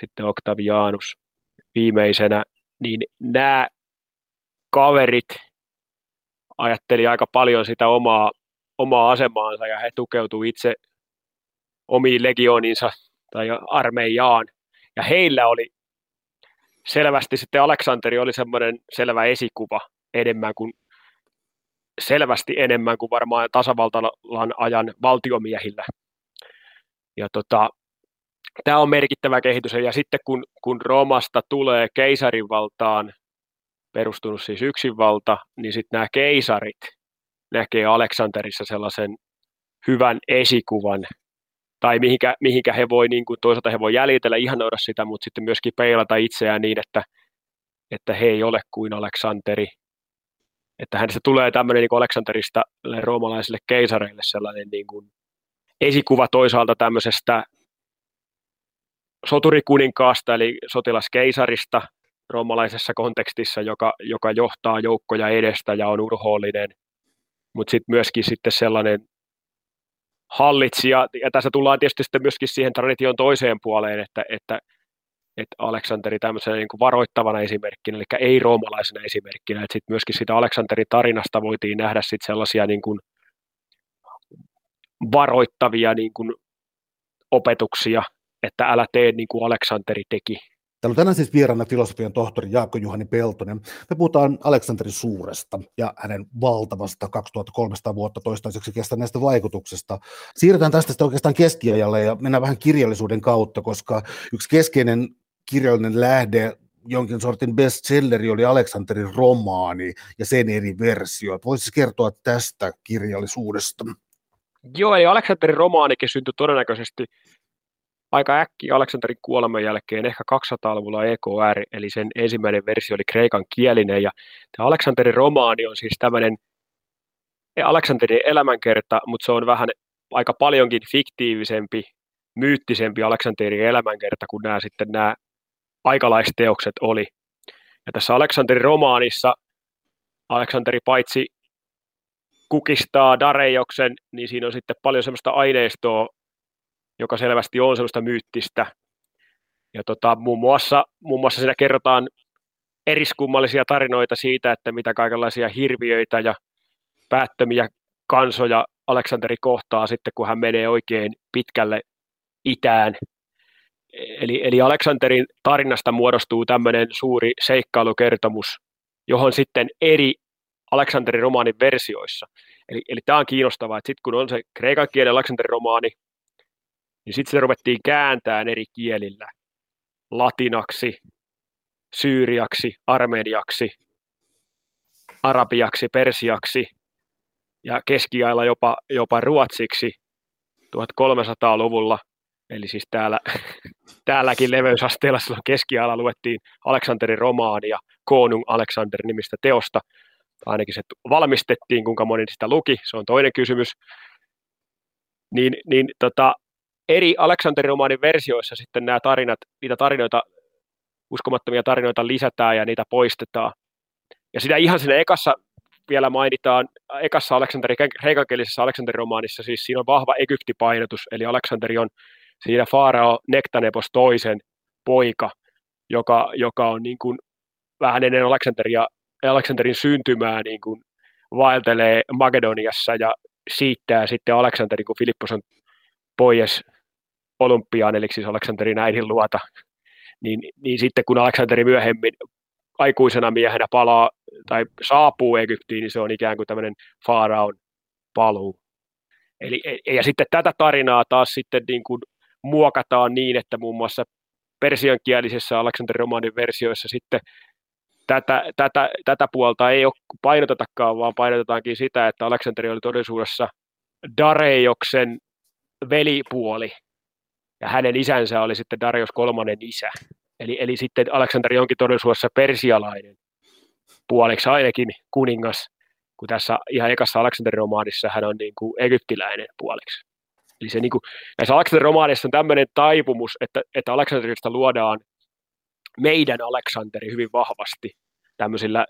[0.00, 1.16] sitten Octavianus
[1.74, 2.42] viimeisenä,
[2.80, 3.68] niin nämä
[4.70, 5.28] kaverit
[6.58, 8.30] ajatteli aika paljon sitä omaa,
[8.78, 10.74] omaa asemaansa ja he tukeutuivat itse
[11.88, 12.90] omiin legiooninsa
[13.32, 14.46] tai armeijaan.
[14.96, 15.68] Ja heillä oli
[16.86, 19.80] selvästi sitten Aleksanteri oli semmoinen selvä esikuva
[20.14, 20.72] enemmän kuin
[22.00, 25.84] selvästi enemmän kuin varmaan tasavaltalan ajan valtiomiehillä.
[27.16, 27.68] Ja tota,
[28.64, 29.72] tämä on merkittävä kehitys.
[29.72, 33.12] Ja sitten kun, kun Romasta tulee keisarin valtaan,
[33.92, 36.80] perustunut siis yksinvalta, niin sitten nämä keisarit
[37.52, 39.10] näkee Aleksanterissa sellaisen
[39.86, 41.00] hyvän esikuvan
[41.80, 45.44] tai mihinkä, mihinkä he voi, niin kuin, toisaalta he voi jäljitellä, ihanoida sitä, mutta sitten
[45.44, 47.02] myöskin peilata itseään niin, että,
[47.90, 49.66] että he ei ole kuin Aleksanteri.
[50.82, 52.62] Että hänestä tulee tämmöinen niin Aleksanterista
[53.00, 55.10] roomalaisille keisareille sellainen niin kuin,
[55.80, 57.44] esikuva toisaalta tämmöisestä
[59.26, 61.82] soturikuninkaasta, eli sotilaskeisarista
[62.30, 66.70] roomalaisessa kontekstissa, joka, joka johtaa joukkoja edestä ja on urhoollinen,
[67.54, 69.00] mutta sitten myöskin sitten sellainen
[70.30, 74.58] hallitsija, ja tässä tullaan tietysti sitten myöskin siihen tradition toiseen puoleen, että, että,
[75.36, 80.36] että Aleksanteri tämmöisenä niin kuin varoittavana esimerkkinä, eli ei roomalaisena esimerkkinä, että sitten myöskin sitä
[80.36, 82.98] Aleksanterin tarinasta voitiin nähdä sitten sellaisia niin kuin
[85.12, 86.32] varoittavia niin kuin
[87.30, 88.02] opetuksia,
[88.42, 90.36] että älä tee niin kuin Aleksanteri teki.
[90.80, 93.60] Täällä on tänään siis vieraana filosofian tohtori Jaakko Juhani Peltonen.
[93.90, 99.98] Me puhutaan Aleksanterin suuresta ja hänen valtavasta 2300 vuotta toistaiseksi kestäneestä vaikutuksesta.
[100.36, 105.08] Siirrytään tästä sitten oikeastaan keskiajalle ja mennään vähän kirjallisuuden kautta, koska yksi keskeinen
[105.50, 111.44] kirjallinen lähde jonkin sortin bestselleri oli Aleksanterin romaani ja sen eri versiot.
[111.44, 113.84] Voisitko kertoa tästä kirjallisuudesta?
[114.76, 117.04] Joo, eli Aleksanterin romaanikin syntyi todennäköisesti
[118.12, 124.02] aika äkkiä Aleksanterin kuoleman jälkeen, ehkä 200-luvulla EKR, eli sen ensimmäinen versio oli kreikan kielinen,
[124.02, 124.10] ja
[124.56, 126.36] tämä Aleksanterin romaani on siis tämmöinen
[127.64, 129.68] Aleksanterin elämänkerta, mutta se on vähän
[130.10, 131.82] aika paljonkin fiktiivisempi,
[132.36, 135.14] myyttisempi Aleksanterin elämänkerta kuin nämä sitten nämä
[135.84, 137.06] aikalaisteokset oli.
[137.86, 139.34] Ja tässä Aleksanterin romaanissa
[140.28, 141.26] Aleksanteri paitsi
[142.48, 146.08] kukistaa Darejoksen, niin siinä on sitten paljon sellaista aineistoa,
[146.98, 148.66] joka selvästi on sellaista myyttistä.
[149.74, 152.08] Ja tota, muun, muassa, muun muassa siinä kerrotaan
[152.86, 156.34] eriskummallisia tarinoita siitä, että mitä kaikenlaisia hirviöitä ja
[157.08, 157.68] päättömiä
[158.06, 161.80] kansoja Aleksanteri kohtaa sitten, kun hän menee oikein pitkälle
[162.44, 162.94] itään.
[163.92, 168.46] Eli, eli Aleksanterin tarinasta muodostuu tämmöinen suuri seikkailukertomus,
[169.08, 170.14] johon sitten eri
[170.70, 172.26] Aleksanterin romaanin versioissa.
[172.68, 175.88] Eli, eli tämä on kiinnostavaa, että sitten kun on se kreikan kielen Aleksanterin romaani,
[177.04, 179.28] niin sitten se ruvettiin kääntämään eri kielillä.
[180.10, 180.98] Latinaksi,
[181.94, 183.70] syyriaksi, armeniaksi,
[185.22, 186.66] arabiaksi, persiaksi
[187.64, 189.92] ja keskiailla jopa, jopa ruotsiksi
[190.76, 191.98] 1300-luvulla.
[192.50, 193.18] Eli siis täällä,
[194.04, 199.80] täälläkin leveysasteella silloin keskiajalla luettiin Aleksanterin romaania Konung Aleksander nimistä teosta.
[200.46, 203.72] Ainakin se valmistettiin, kuinka moni sitä luki, se on toinen kysymys.
[205.34, 206.34] Niin, niin tota,
[206.88, 210.22] eri Aleksanterin romaanin versioissa sitten nämä tarinat, niitä tarinoita,
[211.10, 213.52] uskomattomia tarinoita lisätään ja niitä poistetaan.
[214.34, 215.34] Ja sitä ihan siinä ekassa
[215.88, 216.68] vielä mainitaan,
[217.02, 221.88] ekassa Aleksanterin, kreikankielisessä Aleksanterin romaanissa, siis siinä on vahva Egyptipainotus, eli Aleksanteri on
[222.42, 224.38] siinä Faarao Nektanepos toisen
[224.84, 225.30] poika,
[225.90, 227.18] joka, joka on niin kuin
[227.80, 228.86] vähän ennen Aleksanteria,
[229.22, 230.80] Aleksanterin syntymää niin kuin
[231.36, 233.14] vaeltelee Makedoniassa ja
[233.50, 235.40] siittää sitten Aleksanterin, kun Filippos on
[236.16, 236.60] pois
[237.38, 239.38] olympiaan, eli siis Aleksanterin äidin luota,
[240.22, 242.12] niin, niin sitten kun Aleksanteri myöhemmin
[242.78, 244.10] aikuisena miehenä palaa
[244.48, 246.74] tai saapuu Egyptiin, niin se on ikään kuin tämmöinen
[247.06, 247.54] Faaraon
[248.14, 248.56] paluu.
[249.40, 252.00] Eli, e, ja sitten tätä tarinaa taas sitten niin kuin
[252.42, 254.04] muokataan niin, että muun muassa
[254.60, 257.20] persiankielisessä Aleksanterin romaanin versioissa sitten
[258.06, 263.48] tätä, tätä, tätä puolta ei ole painotetakaan, vaan painotetaankin sitä, että Aleksanteri oli todellisuudessa
[264.18, 265.18] Darejoksen
[265.90, 266.72] velipuoli,
[267.60, 269.90] ja hänen isänsä oli sitten Darius kolmannen isä.
[270.40, 273.16] Eli, eli sitten Aleksanteri onkin todellisuudessa persialainen
[274.08, 275.66] puoliksi ainakin kuningas,
[276.16, 280.09] kun tässä ihan ekassa Aleksanterin romaanissa hän on niin kuin egyptiläinen puoliksi.
[280.60, 281.00] Eli se niin kuin,
[281.38, 284.98] näissä Aleksanterin romaanissa on tämmöinen taipumus, että, että Aleksanterista luodaan
[286.00, 287.90] meidän Aleksanteri hyvin vahvasti
[288.36, 288.86] tämmöisillä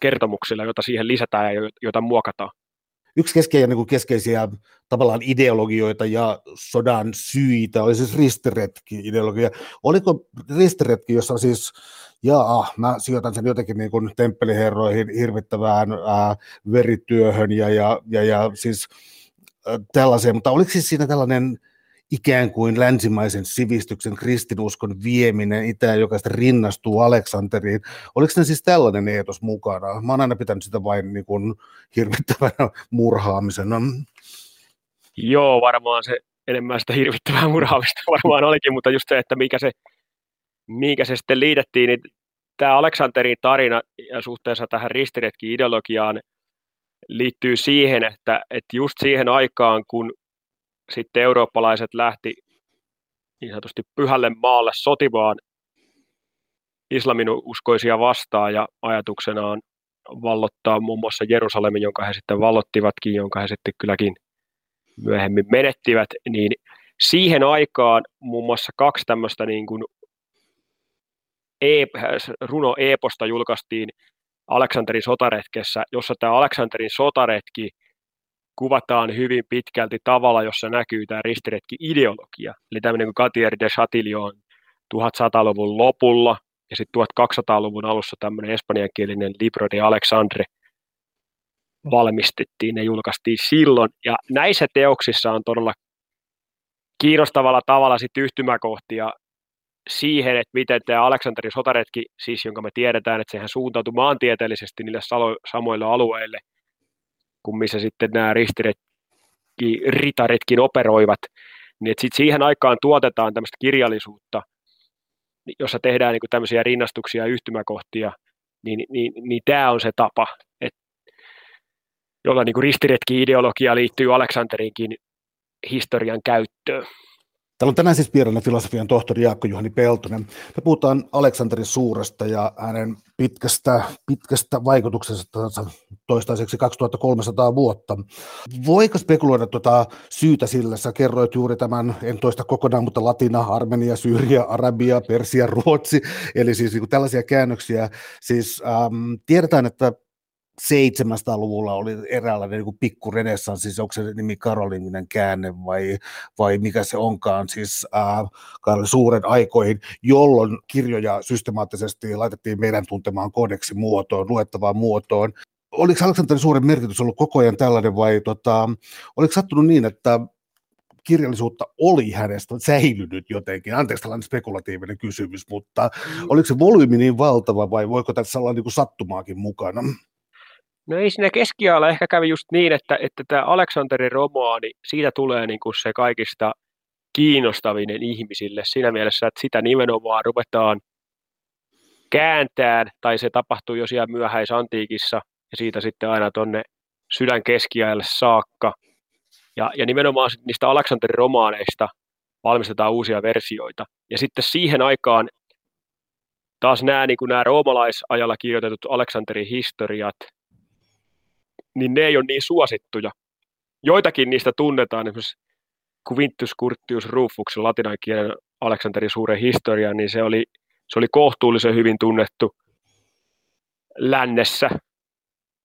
[0.00, 2.50] kertomuksilla, joita siihen lisätään ja joita muokataan
[3.16, 4.48] yksi keskeisiä, niin keskeisiä
[4.88, 9.50] tavallaan ideologioita ja sodan syitä oli siis ristiretki-ideologia.
[9.82, 10.26] Oliko
[10.58, 11.72] ristiretki, jossa siis,
[12.22, 16.36] jaa, mä sijoitan sen jotenkin niin kuin temppeliherroihin hirvittävään ää,
[16.72, 18.88] verityöhön ja, ja, ja, ja siis
[19.92, 21.58] tällaiseen, mutta oliko siis siinä tällainen
[22.10, 27.80] ikään kuin länsimaisen sivistyksen kristinuskon vieminen itään, joka sitten rinnastuu Aleksanteriin.
[28.14, 30.00] Oliko ne siis tällainen eetos mukana?
[30.00, 31.54] Mä oon aina pitänyt sitä vain niin kuin
[31.96, 33.76] hirvittävänä murhaamisena.
[35.16, 36.18] Joo, varmaan se
[36.48, 39.70] enemmän sitä hirvittävää murhaamista varmaan olikin, mutta just se, että mikä se,
[40.66, 42.00] mikä se sitten liitettiin, niin
[42.56, 46.20] tämä Aleksanterin tarina ja suhteessa tähän ristiretki-ideologiaan
[47.08, 50.12] liittyy siihen, että, että just siihen aikaan, kun
[50.92, 52.32] sitten eurooppalaiset lähti
[53.40, 55.36] niin sanotusti pyhälle maalle sotimaan
[56.90, 59.60] islamin uskoisia vastaan ja ajatuksena on
[60.08, 64.14] vallottaa muun muassa Jerusalemin, jonka he sitten vallottivatkin, jonka he sitten kylläkin
[65.04, 66.52] myöhemmin menettivät, niin
[67.00, 69.84] siihen aikaan muun muassa kaksi tämmöistä niin kuin
[71.60, 71.84] e-
[72.40, 73.88] runo-eposta julkaistiin
[74.50, 77.68] Aleksanterin sotaretkessä, jossa tämä Aleksanterin sotaretki
[78.56, 82.54] kuvataan hyvin pitkälti tavalla, jossa näkyy tämä ristiretki-ideologia.
[82.72, 84.32] Eli tämmöinen kuin Gatier de Chatillon
[84.94, 86.36] 1100-luvun lopulla
[86.70, 90.44] ja sitten 1200-luvun alussa tämmöinen espanjankielinen Libro de Alexandre,
[91.90, 93.90] valmistettiin, ne julkaistiin silloin.
[94.04, 95.72] Ja näissä teoksissa on todella
[97.02, 99.10] kiinnostavalla tavalla sitten yhtymäkohtia
[99.88, 105.00] siihen, että miten tämä Aleksanterin sotaretki, siis jonka me tiedetään, että sehän suuntautui maantieteellisesti niille
[105.50, 106.38] samoille alueille,
[107.42, 111.18] kuin missä sitten nämä ristiretki, ritaritkin operoivat,
[111.80, 114.42] niin sitten siihen aikaan tuotetaan tämmöistä kirjallisuutta,
[115.60, 118.12] jossa tehdään niin tämmöisiä rinnastuksia ja yhtymäkohtia,
[118.64, 120.26] niin, niin, niin, niin tämä on se tapa,
[120.60, 120.80] että
[122.24, 124.94] jolla niin ristiretki-ideologia liittyy Aleksanterinkin
[125.70, 126.86] historian käyttöön.
[127.60, 130.20] Täällä on tänään siis vieraana filosofian tohtori Jaakko Juhani Peltonen.
[130.56, 135.40] Me puhutaan Aleksanterin suuresta ja hänen pitkästä, pitkästä vaikutuksesta
[136.06, 137.96] toistaiseksi 2300 vuotta.
[138.66, 140.76] Voiko spekuloida tuota syytä sillä?
[140.76, 146.00] Sä kerroit juuri tämän, en toista kokonaan, mutta Latina, Armenia, Syyria, Arabia, Persia, Ruotsi,
[146.34, 147.90] eli siis niin tällaisia käännöksiä.
[148.20, 149.92] Siis ähm, tiedetään, että
[150.60, 155.98] 700-luvulla oli eräänlainen niin pikku renessanssi, siis onko se nimi Karolinginen käänne vai,
[156.38, 158.30] vai mikä se onkaan, siis äh,
[158.84, 165.32] suuren aikoihin, jolloin kirjoja systemaattisesti laitettiin meidän tuntemaan kodeksi muotoon, luettavaan muotoon.
[165.72, 168.68] Oliko Aleksanterin suuren merkitys ollut koko ajan tällainen vai tota,
[169.16, 170.20] oliko sattunut niin, että
[171.04, 173.74] kirjallisuutta oli hänestä säilynyt jotenkin?
[173.74, 176.26] Anteeksi tällainen spekulatiivinen kysymys, mutta mm.
[176.28, 179.82] oliko se volyymi niin valtava vai voiko tässä olla niin kuin sattumaakin mukana?
[180.90, 185.46] No ei siinä keskiajalla ehkä kävi just niin, että, että tämä Aleksanterin romaani, siitä tulee
[185.46, 186.52] niin kuin se kaikista
[187.16, 190.80] kiinnostavinen ihmisille siinä mielessä, että sitä nimenomaan ruvetaan
[192.10, 196.62] kääntään, tai se tapahtuu jo siellä myöhäisantiikissa, ja siitä sitten aina tuonne
[197.18, 198.72] sydän keskiajalle saakka.
[199.56, 201.88] Ja, ja nimenomaan niistä Aleksanterin romaaneista
[202.44, 203.84] valmistetaan uusia versioita.
[204.10, 205.28] Ja sitten siihen aikaan
[206.60, 210.16] taas nämä, niin kuin nämä roomalaisajalla kirjoitetut Aleksanterin historiat,
[211.74, 213.10] niin ne ei ole niin suosittuja.
[213.82, 215.36] Joitakin niistä tunnetaan, esimerkiksi
[216.12, 220.44] Quintus Curtius Rufus, latinan kielen Aleksanterin suuren historia, niin se oli,
[220.88, 222.54] se oli kohtuullisen hyvin tunnettu
[223.98, 224.68] lännessä.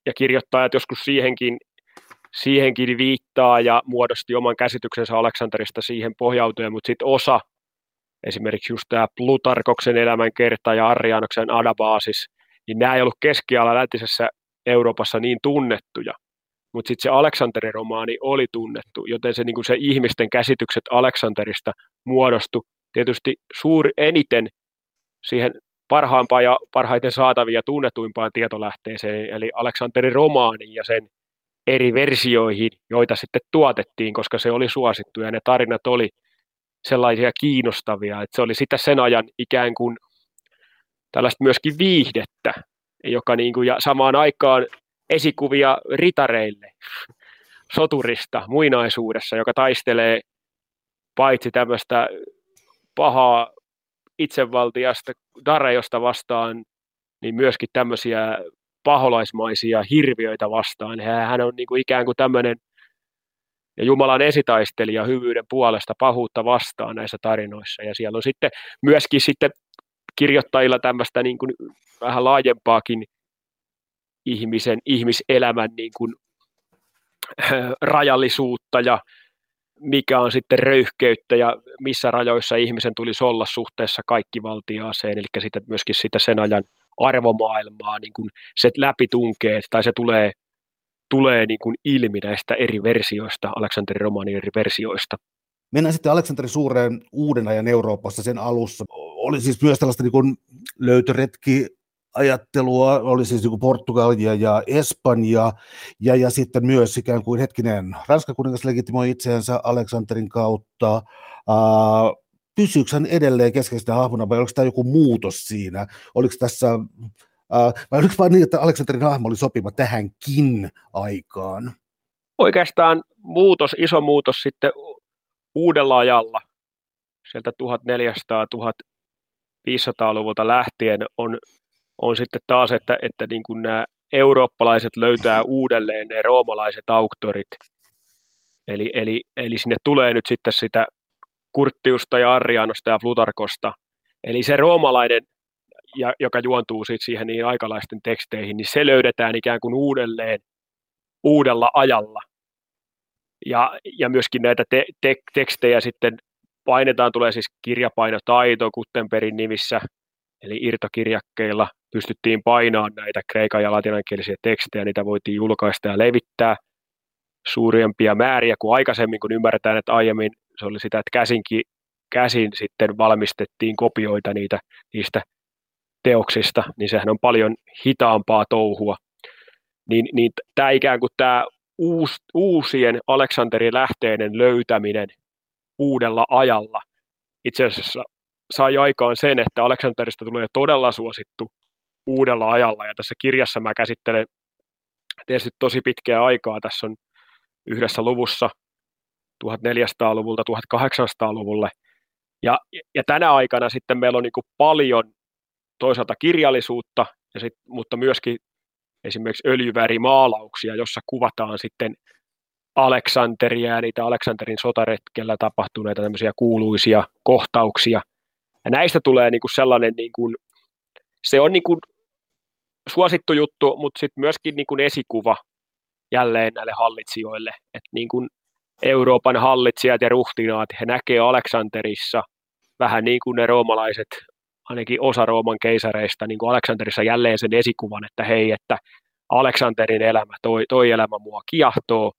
[0.06, 1.58] Ja kirjoittajat joskus siihenkin,
[2.36, 7.40] siihenkin viittaa ja muodosti oman käsityksensä Aleksanterista siihen pohjautuen, mutta sitten osa,
[8.28, 12.28] esimerkiksi just tämä Plutarkoksen elämänkerta ja Arrianoksen Adabaasis,
[12.68, 14.30] niin nämä ei ollut keskiala läntisessä
[14.66, 16.14] Euroopassa niin tunnettuja,
[16.74, 21.72] mutta sitten se Aleksanterin romaani oli tunnettu, joten se, niin se ihmisten käsitykset Aleksanterista
[22.06, 24.48] muodostu tietysti suuri eniten
[25.26, 25.52] siihen
[25.88, 31.08] parhaimpaan ja parhaiten saatavia tunnetuimpaan tietolähteeseen, eli Aleksanterin romaaniin ja sen
[31.68, 36.10] eri versioihin, joita sitten tuotettiin, koska se oli suosittu ja ne tarinat oli
[36.88, 39.98] sellaisia kiinnostavia, että se oli sitä sen ajan ikään kuin
[41.12, 42.54] tällaista myöskin viihdettä,
[43.06, 44.68] joka niin kuin, ja samaan aikaan
[45.10, 46.72] esikuvia ritareille
[47.74, 50.20] soturista muinaisuudessa, joka taistelee
[51.16, 52.08] paitsi tämmöistä
[52.96, 53.50] pahaa
[54.20, 55.12] itsevaltiasta
[55.46, 56.64] Darejosta vastaan,
[57.22, 58.38] niin myöskin tämmöisiä
[58.84, 61.00] paholaismaisia hirviöitä vastaan.
[61.00, 62.56] Hän on niin kuin ikään kuin tämmöinen
[63.78, 67.84] ja Jumalan esitaistelija hyvyyden puolesta pahuutta vastaan näissä tarinoissa.
[67.84, 68.50] Ja siellä on sitten
[68.82, 69.50] myöskin sitten
[70.16, 71.52] kirjoittajilla tämmöistä niin kuin
[72.06, 73.04] vähän laajempaakin
[74.26, 76.14] ihmisen, ihmiselämän niin kuin,
[77.44, 79.00] äh, rajallisuutta ja
[79.80, 85.96] mikä on sitten röyhkeyttä ja missä rajoissa ihmisen tulisi olla suhteessa kaikkivaltiaaseen, eli sitten myöskin
[85.96, 86.64] sitä sen ajan
[86.98, 90.32] arvomaailmaa, niin kuin se läpi tunkee tai se tulee,
[91.10, 95.16] tulee niin kuin ilmi näistä eri versioista, Aleksanterin romaanin eri versioista.
[95.72, 98.86] Mennään sitten Aleksanterin suureen uuden ajan Euroopassa sen alussa.
[98.90, 100.36] Oli siis myös tällaista niin kuin
[100.80, 101.68] löytöretki
[102.16, 105.52] ajattelua, oli siis niin Portugalia ja Espanja,
[106.00, 111.02] ja, ja sitten myös ikään kuin hetkinen, Ranska kuningas legitimoi itseänsä Aleksanterin kautta,
[111.50, 112.26] uh,
[112.56, 115.88] pysyykö hän edelleen keskeisenä hahmona vai oliko tämä joku muutos siinä?
[116.16, 116.68] Oliko tässä,
[117.92, 121.74] vai oliko vain niin, että Aleksanterin hahmo oli sopiva tähänkin aikaan?
[122.38, 124.72] Oikeastaan muutos, iso muutos sitten
[125.56, 126.42] uudella ajalla,
[127.32, 127.52] sieltä
[129.68, 131.38] 1400-1500-luvulta lähtien on,
[132.02, 137.48] on sitten taas, että, että niin kuin nämä eurooppalaiset löytää uudelleen ne roomalaiset auktorit.
[138.68, 140.86] Eli, eli, eli sinne tulee nyt sitten sitä
[141.52, 143.74] Kurttiusta ja Arrianosta ja Plutarkosta.
[144.24, 145.22] Eli se roomalainen,
[145.98, 150.40] ja, joka juontuu sitten siihen niin aikalaisten teksteihin, niin se löydetään ikään kuin uudelleen
[151.24, 152.20] uudella ajalla
[153.46, 156.18] ja, ja myöskin näitä te, te, tekstejä sitten
[156.66, 159.82] painetaan, tulee siis kirjapainotaito Kuttenperin nimissä,
[160.42, 166.56] eli irtokirjakkeilla pystyttiin painaa näitä kreikan ja latinankielisiä tekstejä, niitä voitiin julkaista ja levittää
[167.48, 171.62] suuriempia määriä kuin aikaisemmin, kun ymmärretään, että aiemmin se oli sitä, että käsinkin,
[172.12, 174.60] käsin sitten valmistettiin kopioita niitä,
[174.94, 175.22] niistä
[176.04, 178.96] teoksista, niin sehän on paljon hitaampaa touhua.
[179.90, 181.46] Niin, niin tämä ikään kuin tämä
[181.78, 185.08] uus, uusien Aleksanterin lähteiden löytäminen
[185.80, 186.82] uudella ajalla
[187.46, 188.04] itse asiassa
[188.54, 191.48] sai aikaan sen, että Aleksanterista tulee todella suosittu
[192.08, 192.86] uudella ajalla.
[192.86, 194.26] Ja tässä kirjassa mä käsittelen
[195.26, 196.60] tietysti tosi pitkää aikaa.
[196.62, 196.96] Tässä on
[197.68, 198.50] yhdessä luvussa
[199.44, 201.70] 1400-luvulta 1800-luvulle.
[202.44, 202.60] Ja,
[202.96, 205.04] ja tänä aikana sitten meillä on niin paljon
[205.80, 208.38] toisaalta kirjallisuutta, ja sit, mutta myöskin
[209.04, 211.96] esimerkiksi öljyvärimaalauksia, jossa kuvataan sitten
[212.76, 218.02] Aleksanteria ja niitä Aleksanterin sotaretkellä tapahtuneita tämmöisiä kuuluisia kohtauksia.
[218.66, 220.36] Ja näistä tulee niin kuin sellainen, niin kuin,
[221.24, 221.80] se on niin kuin
[222.90, 225.36] suosittu juttu, mutta sitten myöskin niin kuin esikuva
[226.12, 227.52] jälleen näille hallitsijoille.
[227.74, 228.28] Että niin kuin
[228.84, 232.24] Euroopan hallitsijat ja ruhtinaat, he näkee Aleksanterissa
[232.80, 234.08] vähän niin kuin ne roomalaiset,
[234.70, 238.78] ainakin osa Rooman keisareista, niin kuin Aleksanterissa jälleen sen esikuvan, että hei, että
[239.30, 242.12] Aleksanterin elämä, toi, toi elämä mua kiahtoo,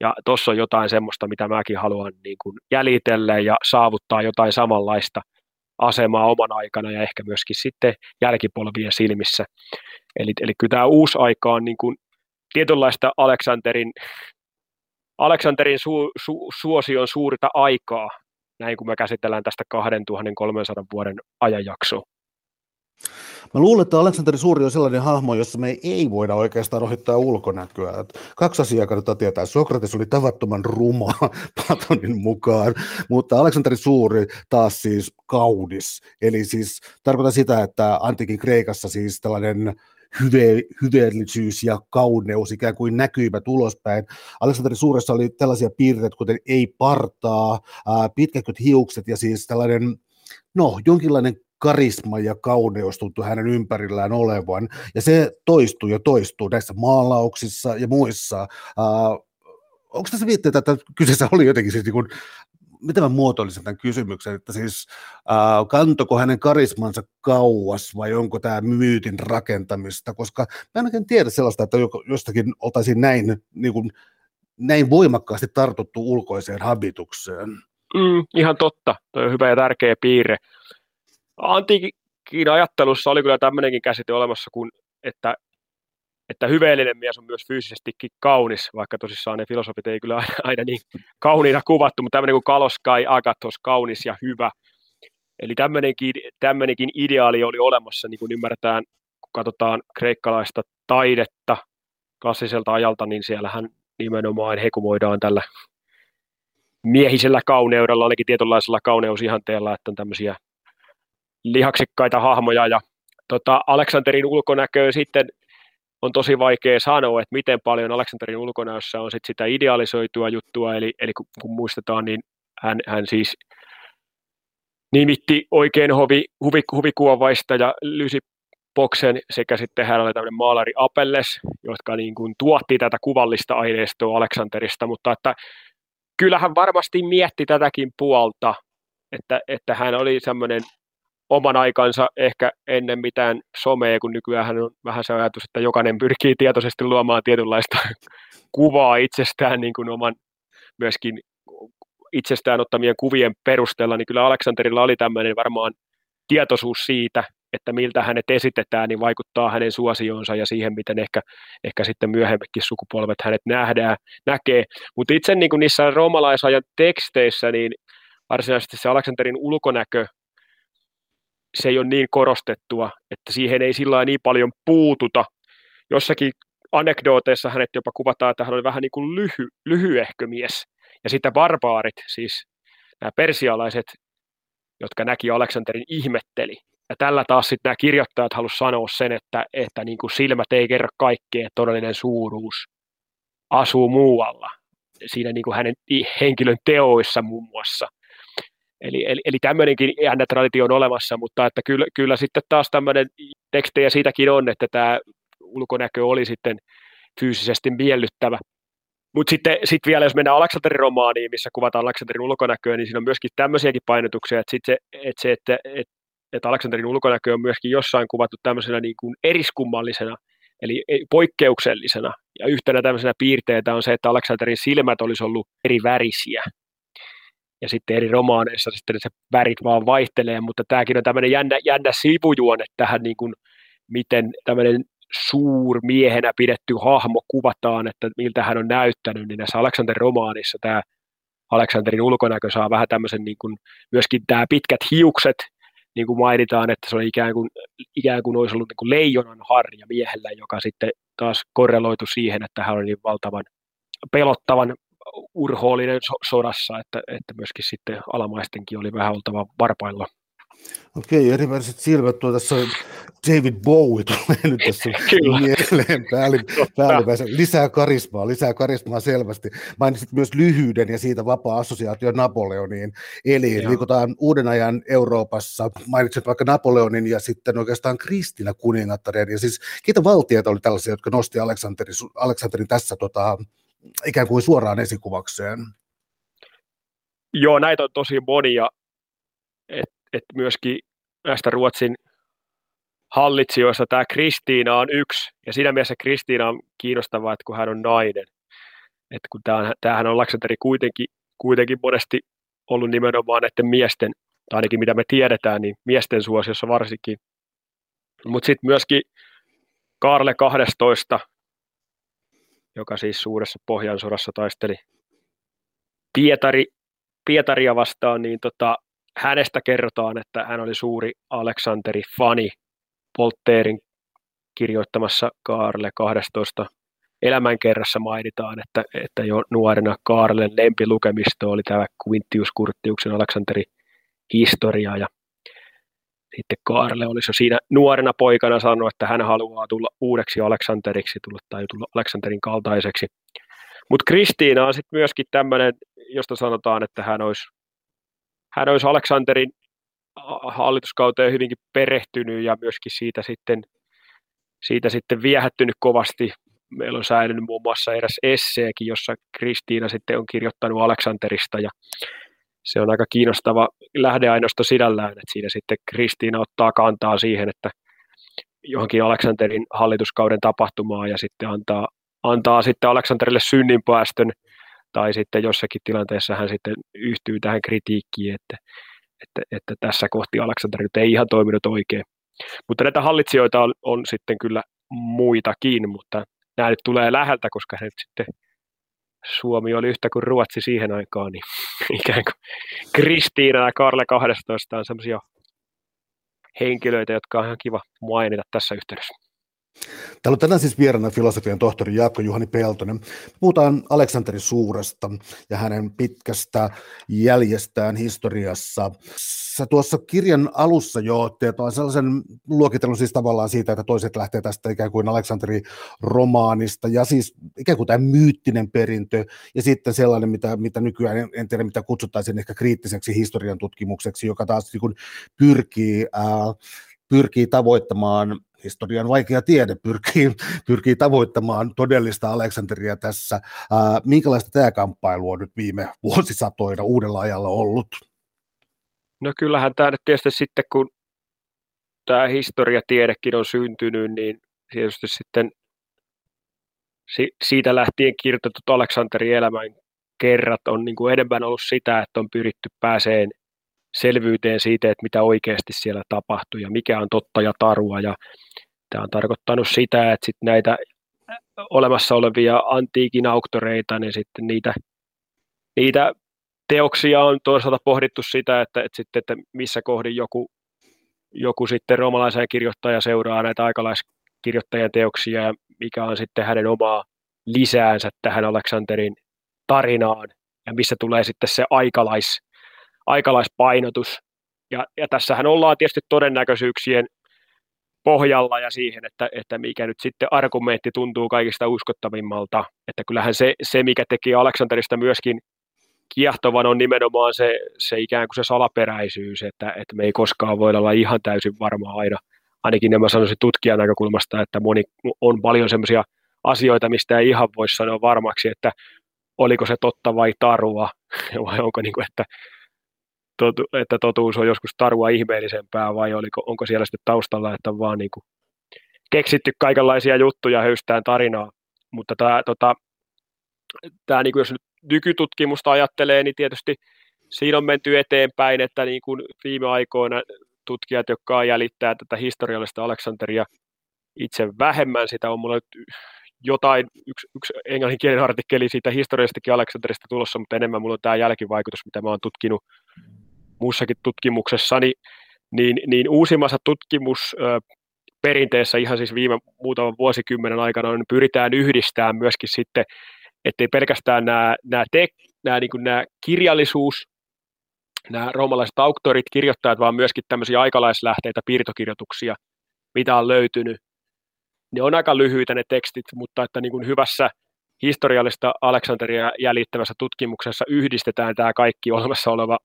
[0.00, 5.20] ja tuossa on jotain semmoista, mitä mäkin haluan niin kuin jäljitellä ja saavuttaa jotain samanlaista
[5.78, 9.44] asemaa oman aikana ja ehkä myöskin sitten jälkipolvien silmissä.
[10.18, 11.96] Eli, eli kyllä tämä uusi aika on niin kuin
[12.52, 13.92] tietynlaista Aleksanterin,
[15.18, 18.08] Aleksanterin su, su, suosion suurta aikaa,
[18.60, 22.02] näin kun me käsitellään tästä 2300 vuoden ajanjaksoa.
[23.54, 28.04] Mä luulen, että Aleksanteri Suuri on sellainen hahmo, jossa me ei voida oikeastaan ohittaa ulkonäköä.
[28.36, 29.46] Kaksi asiaa kannattaa tietää.
[29.46, 31.12] Sokrates oli tavattoman ruma
[31.56, 32.74] Platonin mukaan,
[33.08, 36.00] mutta Aleksanteri Suuri taas siis kaunis.
[36.22, 39.74] Eli siis tarkoitan sitä, että antiikin Kreikassa siis tällainen
[40.20, 44.04] hyve, hyveellisyys ja kauneus ikään kuin näkyivät ulospäin.
[44.40, 47.60] Aleksanteri Suuressa oli tällaisia piirteitä, kuten ei partaa,
[48.14, 49.96] pitkäköt hiukset ja siis tällainen
[50.54, 56.74] no, jonkinlainen karisma ja kauneus tuntui hänen ympärillään olevan, ja se toistuu ja toistuu näissä
[56.76, 58.48] maalauksissa ja muissa.
[58.78, 59.26] Uh,
[59.90, 62.08] onko tässä viitteitä, että kyseessä oli jotenkin siis niin kuin,
[62.80, 64.86] miten mä muotoilisin tämän kysymyksen, että siis
[65.30, 71.64] uh, kantoko hänen karismansa kauas vai onko tämä myytin rakentamista, koska mä en tiedä sellaista,
[71.64, 71.76] että
[72.08, 73.90] jostakin oltaisiin näin, niin kuin,
[74.58, 77.48] näin voimakkaasti tartuttu ulkoiseen habitukseen.
[77.94, 80.36] Mm, ihan totta, tuo on hyvä ja tärkeä piirre
[81.36, 84.70] antiikin ajattelussa oli kyllä tämmöinenkin käsite olemassa, kun,
[85.02, 85.34] että,
[86.28, 90.64] että hyveellinen mies on myös fyysisestikin kaunis, vaikka tosissaan ne filosofit ei kyllä aina, aina
[90.64, 90.78] niin
[91.18, 94.50] kauniina kuvattu, mutta tämmöinen kuin kaloskai, agathos, kaunis ja hyvä.
[95.38, 98.84] Eli tämmöinenkin, tämmöinenkin ideaali oli olemassa, niin kuin ymmärretään,
[99.20, 101.56] kun katsotaan kreikkalaista taidetta
[102.22, 103.68] klassiselta ajalta, niin siellähän
[103.98, 105.42] nimenomaan hekumoidaan tällä
[106.82, 110.36] miehisellä kauneudella, ainakin tietynlaisella kauneusihanteella, että on tämmöisiä
[111.52, 112.80] lihaksikkaita hahmoja ja
[113.28, 115.26] tota, Aleksanterin ulkonäköä sitten
[116.02, 120.92] on tosi vaikea sanoa, että miten paljon Aleksanterin ulkonäössä on sit sitä idealisoitua juttua, eli,
[121.00, 122.20] eli kun, kun muistetaan, niin
[122.62, 123.36] hän, hän siis
[124.92, 131.96] nimitti oikein hovi, huvi, huvikuovaista ja Lysipoksen sekä sitten hän oli tämmöinen maalari Apelles, jotka
[131.96, 135.34] niin kuin tuotti tätä kuvallista aineistoa Aleksanterista, mutta että
[136.18, 138.54] kyllähän varmasti mietti tätäkin puolta,
[139.12, 140.60] että, että hän oli semmoinen
[141.30, 146.34] oman aikansa ehkä ennen mitään somea, kun nykyään on vähän se ajatus, että jokainen pyrkii
[146.38, 147.78] tietoisesti luomaan tietynlaista
[148.52, 150.14] kuvaa itsestään niin kuin oman
[150.78, 151.20] myöskin
[152.12, 155.72] itsestään ottamien kuvien perusteella, niin kyllä Aleksanterilla oli tämmöinen varmaan
[156.28, 161.20] tietoisuus siitä, että miltä hänet esitetään, niin vaikuttaa hänen suosionsa ja siihen, miten ehkä,
[161.64, 164.64] ehkä sitten myöhemminkin sukupolvet hänet nähdään, näkee.
[164.96, 167.72] Mutta itse niin kuin niissä roomalaisajan teksteissä, niin
[168.28, 170.06] varsinaisesti se Aleksanterin ulkonäkö
[171.56, 175.24] se ei ole niin korostettua, että siihen ei sillä niin paljon puututa.
[175.90, 176.32] Jossakin
[176.72, 180.64] anekdooteissa hänet jopa kuvataan, että hän oli vähän niin kuin lyhy, lyhyehkö mies.
[181.04, 182.44] Ja sitten barbaarit, siis
[183.00, 183.86] nämä persialaiset,
[184.80, 186.56] jotka näki Aleksanterin, ihmetteli.
[186.88, 190.68] Ja tällä taas sitten nämä kirjoittajat halusivat sanoa sen, että, että niin kuin silmät ei
[190.68, 192.54] kerro kaikkea, todellinen suuruus
[193.50, 194.48] asuu muualla.
[195.06, 195.74] Siinä niin kuin hänen
[196.20, 197.86] henkilön teoissa muun muassa.
[198.80, 203.06] Eli, eli, eli tämmöinenkin jännä traditio on olemassa, mutta että kyllä, kyllä sitten taas tämmöinen
[203.50, 204.98] tekstejä siitäkin on, että tämä
[205.40, 206.56] ulkonäkö oli sitten
[207.20, 208.38] fyysisesti miellyttävä.
[209.14, 213.04] Mutta sitten sit vielä, jos mennään Aleksanterin romaaniin, missä kuvataan Aleksanterin ulkonäköä, niin siinä on
[213.04, 215.92] myöskin tämmöisiäkin painotuksia, että, sit se, että, se, että, että,
[216.32, 220.16] että Aleksanterin ulkonäkö on myöskin jossain kuvattu tämmöisenä niin kuin eriskummallisena,
[220.62, 222.12] eli poikkeuksellisena.
[222.38, 226.42] Ja yhtenä tämmöisenä piirteitä on se, että Aleksanterin silmät olisi ollut eri värisiä.
[227.62, 231.90] Ja sitten eri romaaneissa sitten se värit vaan vaihtelee, mutta tämäkin on tämmöinen jännä, jännä
[231.92, 233.34] sivujuone tähän, niin kuin,
[233.90, 234.84] miten tämmöinen
[235.28, 240.82] suurmiehenä pidetty hahmo kuvataan, että miltä hän on näyttänyt, niin näissä Aleksanterin romaanissa tämä
[241.50, 243.56] Aleksanterin ulkonäkö saa vähän tämmöisen niin kuin,
[243.92, 245.36] myöskin tämä pitkät hiukset,
[245.96, 247.48] niin kuin mainitaan, että se on ikään kuin,
[247.96, 252.62] ikään kuin olisi ollut niin kuin leijonan harja miehellä, joka sitten taas korreloitu siihen, että
[252.62, 253.44] hän oli niin valtavan
[254.12, 254.74] pelottavan
[255.34, 260.06] urhoollinen so- sodassa, että, että myöskin sitten alamaistenkin oli vähän oltava varpailla.
[260.96, 262.56] Okei, eriväriset silmät tuo tässä
[263.28, 265.40] David Bowie tulee nyt tässä Kyllä.
[265.40, 266.06] mieleen
[266.76, 267.30] päällimmäisenä.
[267.36, 269.50] Lisää karismaa, lisää karismaa selvästi.
[269.80, 272.92] Mainitsit myös lyhyyden ja siitä vapaa assosiaatio Napoleoniin.
[273.24, 273.70] Eli Joo.
[273.70, 275.70] liikutaan uuden ajan Euroopassa.
[275.86, 279.28] Mainitsit vaikka Napoleonin ja sitten oikeastaan Kristina kuningattaren.
[279.28, 283.38] Ja siis ketä valtiot oli tällaisia, jotka nosti Aleksanterin, Aleksanterin tässä tota,
[284.06, 285.58] ikään kuin suoraan esikuvakseen?
[287.34, 288.68] Joo, näitä on tosi monia.
[289.68, 290.78] Et, et myöskin
[291.24, 291.94] näistä Ruotsin
[293.14, 297.82] hallitsijoista tämä Kristiina on yksi, ja siinä mielessä Kristiina on kiinnostavaa, että kun hän on
[297.82, 298.24] nainen.
[299.10, 301.06] Että kun tämähän, tämähän on Laksanteri kuitenkin,
[301.38, 302.20] kuitenkin monesti
[302.70, 304.12] ollut nimenomaan näiden miesten,
[304.50, 307.18] tai ainakin mitä me tiedetään, niin miesten suosiossa varsinkin.
[308.24, 309.02] Mutta sitten myöskin
[309.98, 311.20] Karle 12,
[312.76, 314.74] joka siis suuressa Pohjansodassa taisteli
[316.18, 316.64] Pietari,
[317.24, 318.76] Pietaria vastaan, niin tota,
[319.16, 322.48] hänestä kerrotaan, että hän oli suuri Aleksanteri-fani
[323.18, 323.78] Voltairin
[324.58, 326.66] kirjoittamassa Kaarle 12
[327.22, 333.62] elämänkerrassa mainitaan, että, että jo nuorena Kaarlen lempilukemisto oli tämä Quintius Curtiuksen Aleksanteri
[334.32, 335.06] historia ja
[336.36, 341.38] sitten Kaarle olisi jo siinä nuorena poikana sanonut, että hän haluaa tulla uudeksi Aleksanteriksi tulla,
[341.48, 343.06] tai tulla Aleksanterin kaltaiseksi.
[343.90, 345.72] Mutta Kristiina on sitten myöskin tämmöinen,
[346.08, 347.42] josta sanotaan, että hän olisi,
[348.52, 349.50] hän olisi Aleksanterin
[350.48, 353.62] hallituskauteen hyvinkin perehtynyt ja myöskin siitä sitten,
[354.62, 356.32] siitä sitten viehättynyt kovasti.
[356.70, 361.70] Meillä on säilynyt muun muassa eräs esseekin, jossa Kristiina sitten on kirjoittanut Aleksanterista ja
[362.66, 367.70] se on aika kiinnostava lähdeainosto sinällään, että siinä sitten Kristiina ottaa kantaa siihen, että
[368.64, 371.88] johonkin Aleksanterin hallituskauden tapahtumaa ja sitten antaa,
[372.22, 374.32] antaa sitten Aleksanterille synninpäästön
[374.92, 378.56] tai sitten jossakin tilanteessa hän sitten yhtyy tähän kritiikkiin, että,
[379.22, 382.02] että, että tässä kohti Aleksanteri ei ihan toiminut oikein.
[382.68, 386.24] Mutta näitä hallitsijoita on, on sitten kyllä muitakin, mutta
[386.56, 388.26] nämä nyt tulee läheltä, koska he nyt sitten
[389.26, 391.42] Suomi oli yhtä kuin Ruotsi siihen aikaan, niin
[392.00, 392.34] ikään kuin
[392.92, 395.18] Kristiina ja Karle 12 on sellaisia
[396.60, 399.25] henkilöitä, jotka on ihan kiva mainita tässä yhteydessä.
[400.22, 403.00] Täällä on tänään siis vieraana filosofian tohtori Jaakko Juhani Peltonen.
[403.40, 405.10] Puhutaan Aleksanteri Suuresta
[405.50, 406.70] ja hänen pitkästä
[407.08, 408.90] jäljestään historiassa.
[409.56, 414.70] Sä tuossa kirjan alussa jo teet sellaisen luokitellun siis tavallaan siitä, että toiset lähtee tästä
[414.70, 415.62] ikään kuin Aleksanteri
[416.00, 419.24] romaanista ja siis ikään kuin tämä myyttinen perintö
[419.54, 424.26] ja sitten sellainen, mitä, mitä nykyään en, en tiedä, mitä kutsuttaisiin ehkä kriittiseksi historian tutkimukseksi,
[424.26, 424.94] joka taas niin
[425.36, 426.24] pyrkii, ää,
[427.08, 430.30] pyrkii tavoittamaan historian vaikea tiede pyrkii,
[430.66, 433.40] pyrkii tavoittamaan todellista Aleksanteria tässä.
[433.70, 437.88] Ää, minkälaista tämä kamppailu on nyt viime vuosisatoina uudella ajalla ollut?
[439.20, 440.88] No kyllähän tämä nyt tietysti sitten, kun
[442.06, 444.40] tämä historiatiedekin on syntynyt, niin
[444.70, 445.50] tietysti sitten
[447.44, 449.74] siitä lähtien kirjoitetut Aleksanterin elämän
[450.20, 453.30] kerrat on niin kuin enemmän ollut sitä, että on pyritty pääseen
[454.00, 458.00] selvyyteen siitä, että mitä oikeasti siellä tapahtui ja mikä on totta ja tarua.
[458.00, 458.14] Ja
[458.90, 460.76] tämä on tarkoittanut sitä, että sit näitä
[461.70, 464.74] olemassa olevia antiikin auktoreita, niin sitten niitä,
[465.76, 466.12] niitä
[466.68, 470.46] teoksia on toisaalta pohdittu sitä, että, että, sitten, että missä kohdin joku,
[471.32, 477.04] joku sitten roomalaisen kirjoittaja seuraa näitä aikalaiskirjoittajien teoksia ja mikä on sitten hänen omaa
[477.46, 479.14] lisäänsä tähän Aleksanterin
[479.66, 480.28] tarinaan
[480.66, 482.38] ja missä tulee sitten se aikalais,
[483.06, 484.18] aikalaispainotus.
[484.70, 487.06] Ja, ja tässähän ollaan tietysti todennäköisyyksien
[488.04, 492.64] pohjalla ja siihen, että, että mikä nyt sitten argumentti tuntuu kaikista uskottavimmalta.
[492.88, 495.40] Että kyllähän se, se mikä teki Aleksanterista myöskin
[496.14, 500.76] kiehtovan on nimenomaan se, se ikään kuin se salaperäisyys, että, että me ei koskaan voi
[500.76, 502.16] olla ihan täysin varma aina.
[502.62, 504.82] Ainakin mä sanoisin tutkijan näkökulmasta, että moni
[505.20, 506.04] on paljon sellaisia
[506.44, 508.72] asioita, mistä ei ihan voi sanoa varmaksi, että
[509.38, 510.88] oliko se totta vai tarua,
[511.46, 512.24] vai onko niin kuin, että
[513.38, 517.78] totu, että totuus on joskus tarua ihmeellisempää vai oliko, onko siellä sitten taustalla, että on
[517.78, 518.24] vaan niin kuin
[519.10, 521.50] keksitty kaikenlaisia juttuja höystään tarinaa.
[521.92, 522.74] Mutta tämä, tota,
[524.06, 526.74] tämä niin kuin jos nyt nykytutkimusta ajattelee, niin tietysti
[527.30, 530.22] siinä on menty eteenpäin, että niin kuin viime aikoina
[530.66, 533.44] tutkijat, jotka jäljittää tätä historiallista Aleksanteria
[534.20, 535.86] itse vähemmän, sitä on mulla nyt
[536.40, 541.80] jotain, yksi, yksi englanninkielinen artikkeli siitä historiallistakin Aleksanterista tulossa, mutta enemmän mulla on tämä jälkivaikutus,
[541.84, 542.60] mitä mä oon tutkinut
[543.60, 544.92] muussakin tutkimuksessani,
[545.52, 547.18] niin, niin uusimmassa tutkimus
[548.22, 552.84] perinteessä ihan siis viime muutaman vuosikymmenen aikana niin pyritään yhdistämään myöskin sitten,
[553.44, 555.06] ettei pelkästään nämä, nämä, te,
[555.44, 556.94] nämä, niin nämä kirjallisuus,
[558.10, 562.34] nämä roomalaiset auktorit, kirjoittajat, vaan myöskin tämmöisiä aikalaislähteitä, piirtokirjoituksia,
[562.94, 563.76] mitä on löytynyt.
[564.74, 567.28] Ne on aika lyhyitä ne tekstit, mutta että niin kuin hyvässä
[567.82, 572.58] historiallista Aleksanteria jäljittävässä tutkimuksessa yhdistetään tämä kaikki olemassa oleva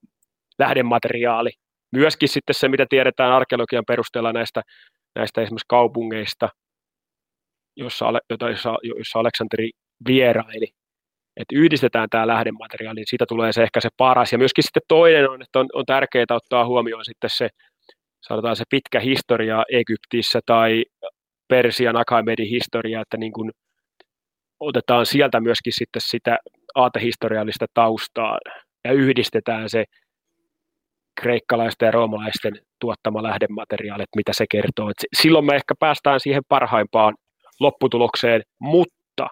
[0.62, 1.50] lähdemateriaali.
[1.92, 4.62] Myöskin sitten se, mitä tiedetään arkeologian perusteella näistä,
[5.18, 6.48] näistä esimerkiksi kaupungeista,
[7.76, 9.70] jossa, jossa, jossa Aleksanteri
[10.06, 10.68] vieraili.
[11.36, 14.32] Että yhdistetään tämä lähdemateriaali, niin siitä tulee se ehkä se paras.
[14.32, 17.48] Ja myöskin sitten toinen on, että on, on tärkeää ottaa huomioon sitten se,
[18.26, 20.84] sanotaan se pitkä historia Egyptissä tai
[21.48, 23.50] Persian Akamedin historia, että niin kuin
[24.60, 26.38] otetaan sieltä myöskin sitten sitä
[26.74, 28.38] aatehistoriallista taustaa
[28.84, 29.84] ja yhdistetään se
[31.20, 34.90] kreikkalaisten ja roomalaisten tuottama lähdemateriaali, että mitä se kertoo.
[34.90, 37.14] Et silloin me ehkä päästään siihen parhaimpaan
[37.60, 39.26] lopputulokseen, mutta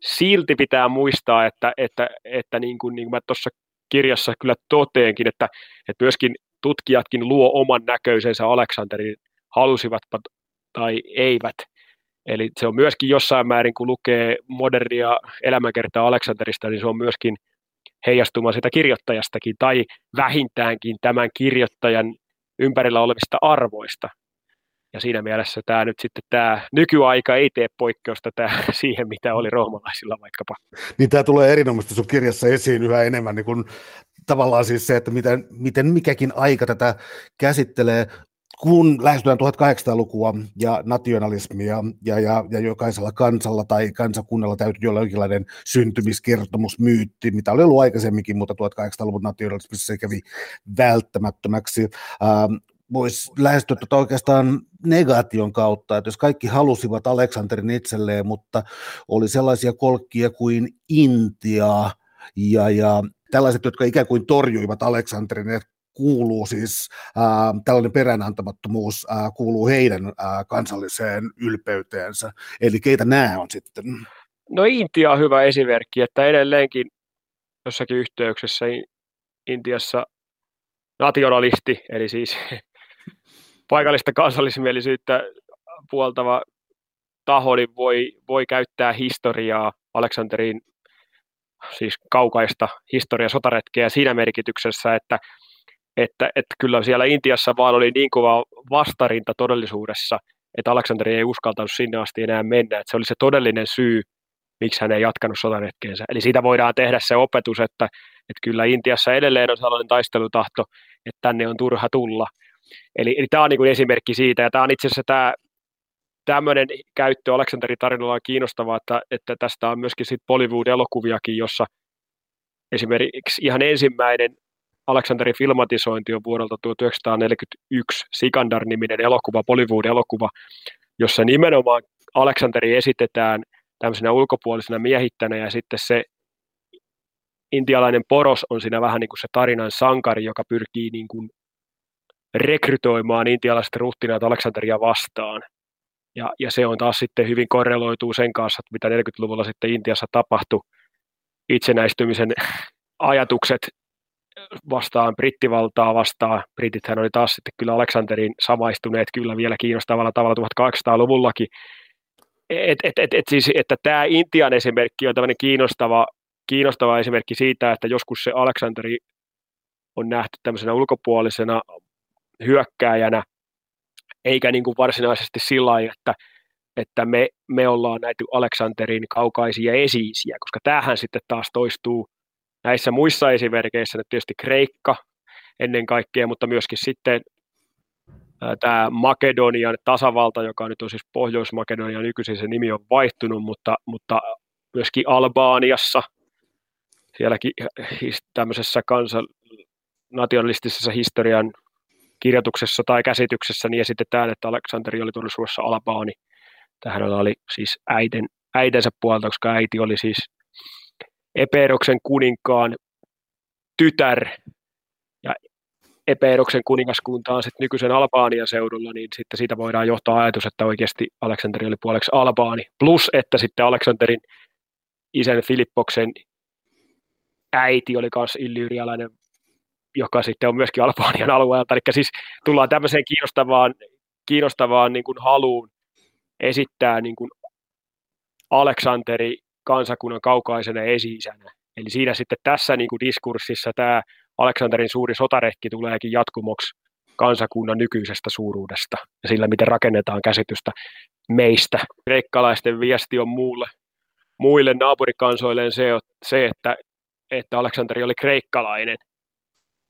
[0.00, 3.50] silti pitää muistaa, että, että, että niin kuin, niin kuin mä tuossa
[3.88, 5.48] kirjassa kyllä toteenkin, että,
[5.88, 9.16] että myöskin tutkijatkin luo oman näköisensä Aleksanterin,
[9.56, 10.18] halusivatpa
[10.72, 11.56] tai eivät.
[12.26, 17.36] Eli se on myöskin jossain määrin, kun lukee modernia elämänkertaa Aleksanterista, niin se on myöskin
[18.06, 19.84] heijastumaan sitä kirjoittajastakin tai
[20.16, 22.14] vähintäänkin tämän kirjoittajan
[22.58, 24.08] ympärillä olevista arvoista.
[24.94, 29.50] Ja siinä mielessä tämä nyt sitten tämä nykyaika ei tee poikkeusta tämä, siihen, mitä oli
[29.50, 30.54] roomalaisilla vaikkapa.
[30.98, 33.64] Niin tämä tulee erinomaisesti sun kirjassa esiin yhä enemmän, niin kun
[34.26, 36.94] tavallaan siis se, että miten, miten mikäkin aika tätä
[37.40, 38.06] käsittelee
[38.60, 45.46] kun lähestytään 1800-lukua ja nationalismia ja, ja, ja jokaisella kansalla tai kansakunnalla täytyy olla jonkinlainen
[45.66, 50.20] syntymiskertomus, myytti, mitä oli ollut aikaisemminkin, mutta 1800-luvun nationalismissa se kävi
[50.78, 51.88] välttämättömäksi.
[52.22, 52.54] Ähm,
[52.92, 58.62] voisi lähestyä tuota oikeastaan negaation kautta, että jos kaikki halusivat Aleksanterin itselleen, mutta
[59.08, 61.90] oli sellaisia kolkkia kuin Intia
[62.36, 65.60] ja, ja tällaiset, jotka ikään kuin torjuivat Aleksanterin,
[65.98, 72.32] kuuluu siis, ää, tällainen peränantamattomuus ää, kuuluu heidän ää, kansalliseen ylpeyteensä.
[72.60, 73.84] Eli keitä nämä on sitten?
[74.50, 76.86] No Intia on hyvä esimerkki, että edelleenkin
[77.66, 78.66] jossakin yhteyksessä
[79.46, 80.06] Intiassa
[80.98, 82.36] nationalisti, eli siis
[83.70, 85.22] paikallista kansallismielisyyttä
[85.90, 86.42] puoltava
[87.24, 90.60] taho niin voi, voi käyttää historiaa Aleksanterin
[91.78, 95.18] siis kaukaista historia sotaretkeä siinä merkityksessä, että
[95.98, 100.18] että, että kyllä siellä Intiassa vaan oli niin kova vastarinta todellisuudessa,
[100.58, 104.02] että Aleksanteri ei uskaltanut sinne asti enää mennä, että se oli se todellinen syy,
[104.60, 106.04] miksi hän ei jatkanut sotaretkeensä.
[106.08, 107.84] Eli siitä voidaan tehdä se opetus, että,
[108.28, 110.64] että kyllä Intiassa edelleen on sellainen taistelutahto,
[111.06, 112.26] että tänne on turha tulla.
[112.98, 115.34] Eli, eli tämä on niin kuin esimerkki siitä, ja tämä on itse asiassa tämä
[116.24, 121.64] tämmöinen käyttö Aleksanterin tarinalla on kiinnostavaa, että, että tästä on myöskin sit Bollywood-elokuviakin, jossa
[122.72, 124.30] esimerkiksi ihan ensimmäinen
[124.88, 130.28] Aleksanterin filmatisointi on vuodelta 1941 Sikandar-niminen elokuva, Bollywood-elokuva,
[130.98, 131.82] jossa nimenomaan
[132.14, 133.42] Aleksanteri esitetään
[133.78, 136.02] tämmöisenä ulkopuolisena miehittänä ja sitten se
[137.52, 141.30] intialainen poros on siinä vähän niin kuin se tarinan sankari, joka pyrkii niin kuin
[142.34, 145.42] rekrytoimaan intialaiset ruhtinaat Aleksanteria vastaan.
[146.16, 150.60] Ja, ja se on taas sitten hyvin korreloituu sen kanssa, mitä 40-luvulla sitten Intiassa tapahtui
[151.48, 152.32] itsenäistymisen
[152.98, 153.58] ajatukset
[154.70, 156.44] vastaan brittivaltaa vastaan.
[156.56, 161.46] Britithän oli taas sitten kyllä Aleksanterin samaistuneet kyllä vielä kiinnostavalla tavalla 1800-luvullakin.
[162.50, 166.06] Et, et, et, et siis, että tämä Intian esimerkki on tämmöinen kiinnostava,
[166.46, 168.98] kiinnostava esimerkki siitä, että joskus se Aleksanteri
[169.96, 171.60] on nähty tämmöisenä ulkopuolisena
[172.46, 173.22] hyökkääjänä,
[174.24, 176.14] eikä niin kuin varsinaisesti sillä lailla, että,
[176.76, 182.08] että me, me ollaan näitä Aleksanterin kaukaisia esiisiä, koska tämähän sitten taas toistuu
[182.68, 184.96] näissä muissa esimerkkeissä nyt tietysti Kreikka
[185.60, 187.20] ennen kaikkea, mutta myöskin sitten
[188.60, 194.20] tämä Makedonian tasavalta, joka nyt on siis Pohjois-Makedonia, nykyisin se nimi on vaihtunut, mutta, mutta
[194.74, 196.02] myöskin Albaaniassa,
[197.16, 197.50] sielläkin
[198.34, 199.26] tämmöisessä kansan,
[200.12, 201.50] nationalistisessa historian
[202.20, 206.12] kirjoituksessa tai käsityksessä niin esitetään, että Aleksanteri oli todellisuudessa Alabaani.
[206.80, 210.37] Tähän oli siis äiten, äitensä puolta, koska äiti oli siis
[211.38, 212.76] Eperoksen kuninkaan
[213.78, 214.26] tytär
[215.22, 215.34] ja
[216.06, 221.08] Eperoksen kuningaskunta on sitten nykyisen Albaanian seudulla, niin sitten siitä voidaan johtaa ajatus, että oikeasti
[221.20, 222.62] Aleksanteri oli puoleksi Albaani.
[222.78, 224.20] Plus, että sitten Aleksanterin
[225.14, 226.12] isän Filippoksen
[227.52, 229.10] äiti oli myös illyrialainen,
[229.96, 231.74] joka sitten on myöskin Albaanian alueelta.
[231.74, 232.10] Eli siis
[232.44, 233.74] tullaan tämmöiseen kiinnostavaan,
[234.26, 235.68] kiinnostavaan niin kuin haluun
[236.40, 237.30] esittää niin kuin
[238.50, 239.36] Aleksanteri
[239.72, 241.50] kansakunnan kaukaisena esi-isänä.
[241.76, 244.02] Eli siinä sitten tässä niin kuin diskurssissa tämä
[244.38, 246.68] Aleksanterin suuri sotarekki tuleekin jatkumoksi
[247.16, 250.70] kansakunnan nykyisestä suuruudesta ja sillä, miten rakennetaan käsitystä
[251.28, 251.78] meistä.
[252.04, 253.66] Kreikkalaisten viesti on muulle,
[254.38, 255.84] muille naapurikansoille se,
[256.26, 256.76] se että,
[257.30, 258.96] että Aleksanteri oli kreikkalainen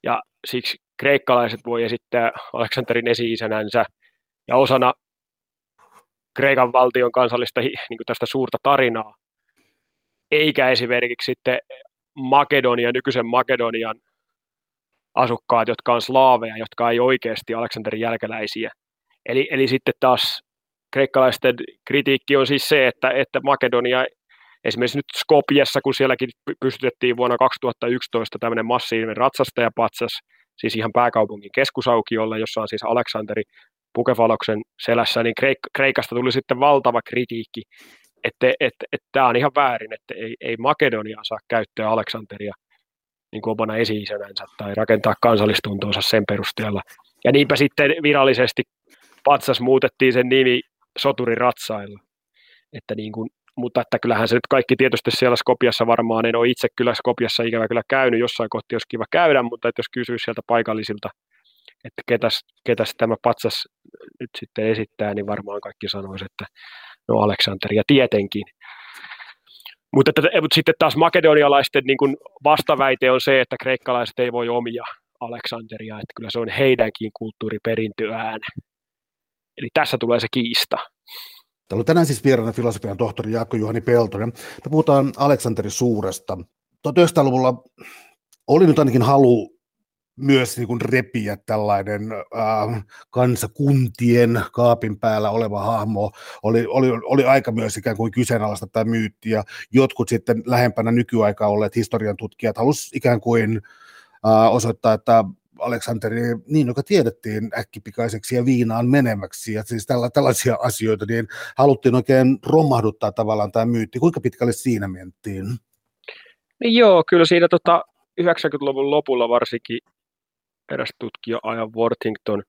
[0.03, 3.85] ja siksi kreikkalaiset voi esittää Aleksanterin esi-isänänsä
[4.49, 4.93] ja osana
[6.37, 9.15] Kreikan valtion kansallista niin tästä suurta tarinaa,
[10.31, 11.59] eikä esimerkiksi sitten
[12.17, 13.97] Makedonia, nykyisen Makedonian
[15.15, 18.71] asukkaat, jotka on slaaveja, jotka ei oikeasti Aleksanterin jälkeläisiä.
[19.27, 20.41] Eli, eli sitten taas
[20.93, 21.55] kreikkalaisten
[21.87, 24.07] kritiikki on siis se, että, että Makedonia,
[24.65, 26.29] esimerkiksi nyt Skopjessa, kun sielläkin
[26.61, 30.13] pystytettiin vuonna 2011 tämmöinen massiivinen ratsastajapatsas,
[30.61, 33.43] siis ihan pääkaupungin keskusaukiolla, jossa on siis Aleksanteri
[33.95, 37.63] Pukefaloksen selässä, niin Kreik- Kreikasta tuli sitten valtava kritiikki,
[38.25, 42.53] että, että, että tämä on ihan väärin, että ei, ei Makedonia saa käyttöä Aleksanteria
[43.33, 44.05] niin kuin omana esi
[44.59, 46.83] tai rakentaa kansallistuntonsa sen perusteella.
[47.25, 48.63] Ja niinpä sitten virallisesti
[49.25, 50.61] patsas muutettiin sen nimi
[50.99, 52.01] Soturiratsailla.
[52.73, 56.49] Että niin kuin, mutta että kyllähän se nyt kaikki tietysti siellä Skopiassa varmaan, en ole
[56.49, 60.25] itse kyllä Skopiassa ikävä kyllä käynyt, jossain kohti olisi kiva käydä, mutta että jos kysyisi
[60.25, 61.09] sieltä paikallisilta,
[61.85, 63.55] että ketäs, ketäs tämä patsas
[64.21, 66.47] nyt sitten esittää, niin varmaan kaikki sanoisivat, että
[67.09, 68.43] no Aleksanteri, ja tietenkin.
[69.97, 74.49] Mutta, että, mutta sitten taas makedonialaisten niin kuin vastaväite on se, että kreikkalaiset ei voi
[74.49, 74.85] omia
[75.21, 78.41] Aleksanteria, että kyllä se on heidänkin kulttuuriperintöään.
[79.59, 80.77] Eli tässä tulee se kiista.
[81.69, 84.29] Täällä on tänään siis vieraana filosofian tohtori Jaakko Juhani Peltonen.
[84.65, 86.39] Me puhutaan Aleksanteri Suuresta.
[86.89, 87.55] 1900-luvulla
[88.47, 89.58] oli nyt ainakin halu
[90.19, 96.11] myös niin kuin repiä tällainen äh, kansakuntien kaapin päällä oleva hahmo
[96.43, 101.49] oli, oli, oli aika myös ikään kuin kyseenalaista tämä myytti, ja jotkut sitten lähempänä nykyaikaa
[101.49, 103.61] olleet historian tutkijat halusivat ikään kuin
[104.27, 105.25] äh, osoittaa, että
[105.59, 111.95] Aleksanteri, niin joka tiedettiin äkkipikaiseksi ja viinaan menemäksi, ja siis tällä, tällaisia asioita, niin haluttiin
[111.95, 113.99] oikein romahduttaa tavallaan tämä myytti.
[113.99, 115.47] Kuinka pitkälle siinä mentiin?
[116.61, 117.85] Niin joo, kyllä siinä tota
[118.21, 119.79] 90-luvun lopulla varsinkin
[120.73, 122.43] eräs tutkija Ajan Worthington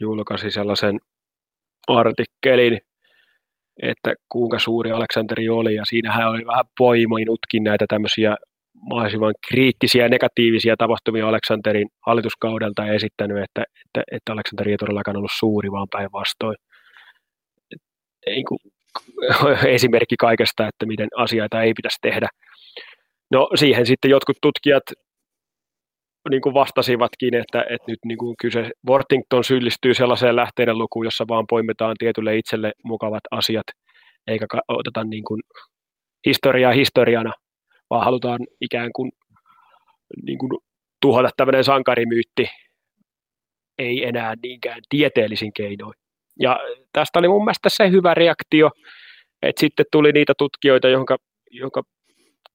[0.00, 1.00] julkaisi sellaisen
[1.88, 2.78] artikkelin,
[3.82, 8.36] että kuinka suuri Aleksanteri oli, ja siinä hän oli vähän poiminutkin näitä tämmöisiä
[8.90, 15.16] mahdollisimman kriittisiä ja negatiivisia tapahtumia Aleksanterin hallituskaudelta ja esittänyt, että, että, että Aleksanteri ei todellakaan
[15.16, 16.56] ollut suuri, vaan päinvastoin.
[19.76, 22.28] Esimerkki kaikesta, että miten asioita ei pitäisi tehdä.
[23.30, 24.82] No siihen sitten jotkut tutkijat
[26.30, 31.24] niin kuin vastasivatkin, että, että nyt niin kuin kyse, Worthington syyllistyy sellaiseen lähteiden lukuun, jossa
[31.28, 33.66] vaan poimitaan tietylle itselle mukavat asiat,
[34.26, 35.42] eikä oteta niin kuin
[36.26, 37.32] historiaa historiana,
[37.90, 39.12] vaan halutaan ikään kuin,
[40.22, 40.50] niin kuin
[41.00, 42.48] tuhota tämmöinen sankarimyytti,
[43.78, 45.94] ei enää niinkään tieteellisin keinoin.
[46.40, 46.58] Ja
[46.92, 48.70] tästä oli mun mielestä se hyvä reaktio,
[49.42, 51.16] että sitten tuli niitä tutkijoita, jonka,
[51.50, 51.82] jonka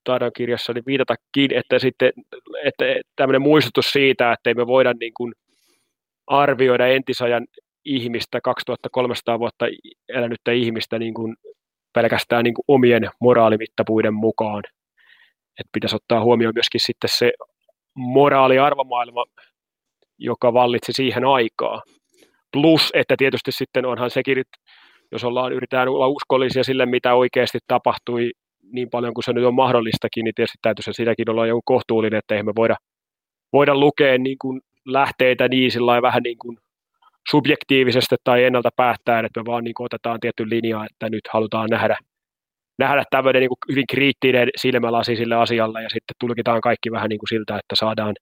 [0.04, 2.12] taidan kirjassani viitatakin, että sitten
[2.64, 2.84] että
[3.16, 5.32] tämmöinen muistutus siitä, että me voida niin kuin
[6.26, 7.46] arvioida entisajan
[7.84, 9.66] ihmistä, 2300 vuotta
[10.08, 11.36] elänyttä ihmistä niin kuin
[11.94, 14.62] pelkästään niin kuin omien moraalimittapuiden mukaan.
[15.60, 17.32] Että pitäisi ottaa huomioon myöskin sitten se
[17.94, 19.24] moraaliarvomaailma,
[20.18, 21.82] joka vallitsi siihen aikaa.
[22.52, 24.44] Plus, että tietysti sitten onhan sekin,
[25.12, 28.30] jos ollaan, yritetään olla uskollisia sille, mitä oikeasti tapahtui
[28.72, 32.42] niin paljon kuin se nyt on mahdollistakin, niin tietysti täytyisi sitäkin olla joku kohtuullinen, että
[32.42, 32.76] me voida,
[33.52, 36.58] voida lukea niin kuin lähteitä niin sillä vähän niin kuin
[37.30, 41.68] subjektiivisesti tai ennalta päättäen, että me vaan niin kuin otetaan tietty linja, että nyt halutaan
[41.70, 41.96] nähdä,
[42.78, 47.18] nähdä tämmöinen niin kuin hyvin kriittinen silmälasi sille asialle ja sitten tulkitaan kaikki vähän niin
[47.18, 48.14] kuin siltä, että saadaan,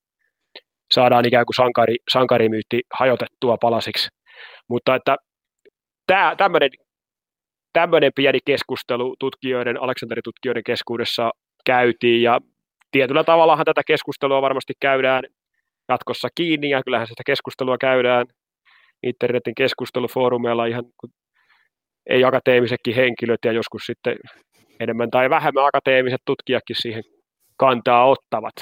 [0.94, 4.08] saadaan ikään kuin sankari, sankarimyytti hajotettua palasiksi.
[4.68, 5.16] Mutta että
[6.06, 6.70] tämä, tämmöinen
[7.80, 11.30] tämmöinen pieni keskustelu tutkijoiden, Aleksanteritutkijoiden keskuudessa
[11.66, 12.40] käytiin ja
[12.90, 15.24] tietyllä tavallahan tätä keskustelua varmasti käydään
[15.88, 18.26] jatkossa kiinni, ja kyllähän sitä keskustelua käydään
[19.02, 20.84] internetin keskustelufoorumeilla ihan
[22.10, 24.16] ei akateemisetkin henkilöt ja joskus sitten
[24.80, 27.02] enemmän tai vähemmän akateemiset tutkijakin siihen
[27.56, 28.54] kantaa ottavat.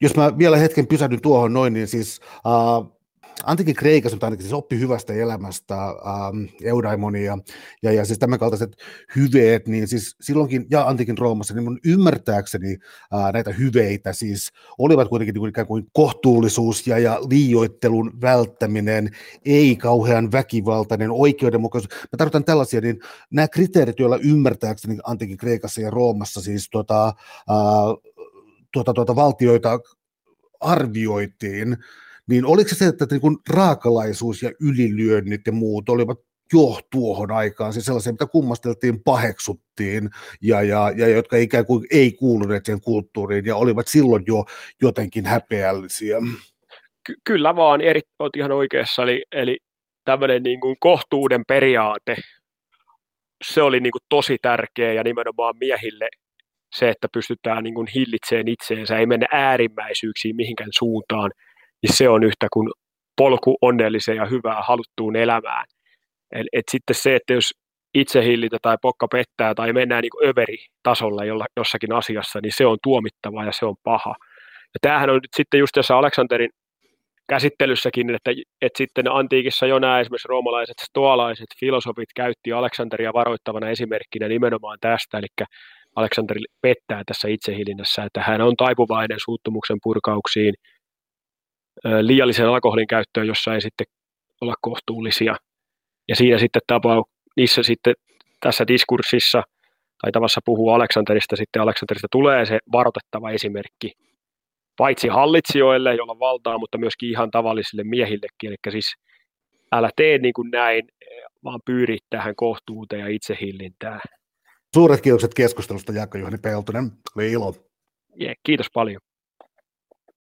[0.00, 2.97] Jos mä vielä hetken pysähdyn tuohon noin, niin siis uh,
[3.44, 7.38] antikin Kreikassa mutta ainakin siis oppi hyvästä elämästä, ähm, eudaimonia
[7.82, 8.76] ja, ja siis tämän kaltaiset
[9.16, 12.78] hyveet, niin siis silloinkin, ja antikin Roomassa, niin mun ymmärtääkseni
[13.14, 19.10] äh, näitä hyveitä siis olivat kuitenkin niin kuin ikään kuin kohtuullisuus ja, ja liioittelun välttäminen,
[19.44, 21.92] ei kauhean väkivaltainen oikeudenmukaisuus.
[21.92, 27.14] Mä tarkoitan tällaisia, niin nämä kriteerit, joilla ymmärtääkseni antikin Kreikassa ja Roomassa siis tuota, äh,
[28.72, 29.80] tuota, tuota valtioita
[30.60, 31.76] arvioitiin,
[32.28, 36.18] niin oliko se että niin kuin raakalaisuus ja ylilyönnit ja muut olivat
[36.52, 40.10] jo tuohon aikaan, siis sellaisia, mitä kummasteltiin, paheksuttiin,
[40.42, 44.44] ja, ja, ja jotka ikään kuin ei kuuluneet siihen kulttuuriin, ja olivat silloin jo
[44.82, 46.16] jotenkin häpeällisiä.
[47.06, 49.58] Ky- kyllä vaan, eri, olet ihan oikeassa, eli, eli
[50.04, 52.16] tämmöinen niin kuin kohtuuden periaate,
[53.44, 56.08] se oli niin kuin tosi tärkeä, ja nimenomaan miehille
[56.76, 61.30] se, että pystytään niin kuin hillitsemään itseensä, ei mennä äärimmäisyyksiin mihinkään suuntaan,
[61.82, 62.68] niin se on yhtä kuin
[63.16, 65.64] polku onnelliseen ja hyvään haluttuun elämään.
[66.32, 67.50] Et, et sitten se, että jos
[67.94, 73.44] itsehillitä tai pokka pettää tai mennään niin överi-tasolla jolla, jossakin asiassa, niin se on tuomittavaa
[73.44, 74.14] ja se on paha.
[74.74, 76.50] Ja tämähän on nyt sitten just tässä Aleksanterin
[77.28, 78.30] käsittelyssäkin, että,
[78.62, 85.18] että sitten antiikissa jo nämä esimerkiksi roomalaiset stoalaiset filosofit käytti Aleksanteria varoittavana esimerkkinä nimenomaan tästä,
[85.18, 85.26] eli
[85.96, 90.54] Aleksanteri pettää tässä itsehilinnässä, että hän on taipuvainen suuttumuksen purkauksiin–
[92.02, 93.86] liiallisen alkoholin käyttöön, jossa ei sitten
[94.40, 95.36] olla kohtuullisia.
[96.08, 97.04] Ja siinä sitten tapaa,
[97.36, 97.94] niissä sitten
[98.40, 99.42] tässä diskurssissa
[100.02, 103.92] tai tavassa puhuu Aleksanterista, sitten Aleksanterista tulee se varoitettava esimerkki,
[104.76, 108.48] paitsi hallitsijoille, joilla on valtaa, mutta myöskin ihan tavallisille miehillekin.
[108.48, 108.94] Eli siis
[109.72, 110.88] älä tee niin kuin näin,
[111.44, 114.00] vaan pyri tähän kohtuuteen ja itsehillintään.
[114.74, 116.90] Suuret kiitokset keskustelusta, Jaakko Juhani Peltonen.
[117.16, 117.54] Oli ilo.
[118.20, 119.00] Yeah, kiitos paljon.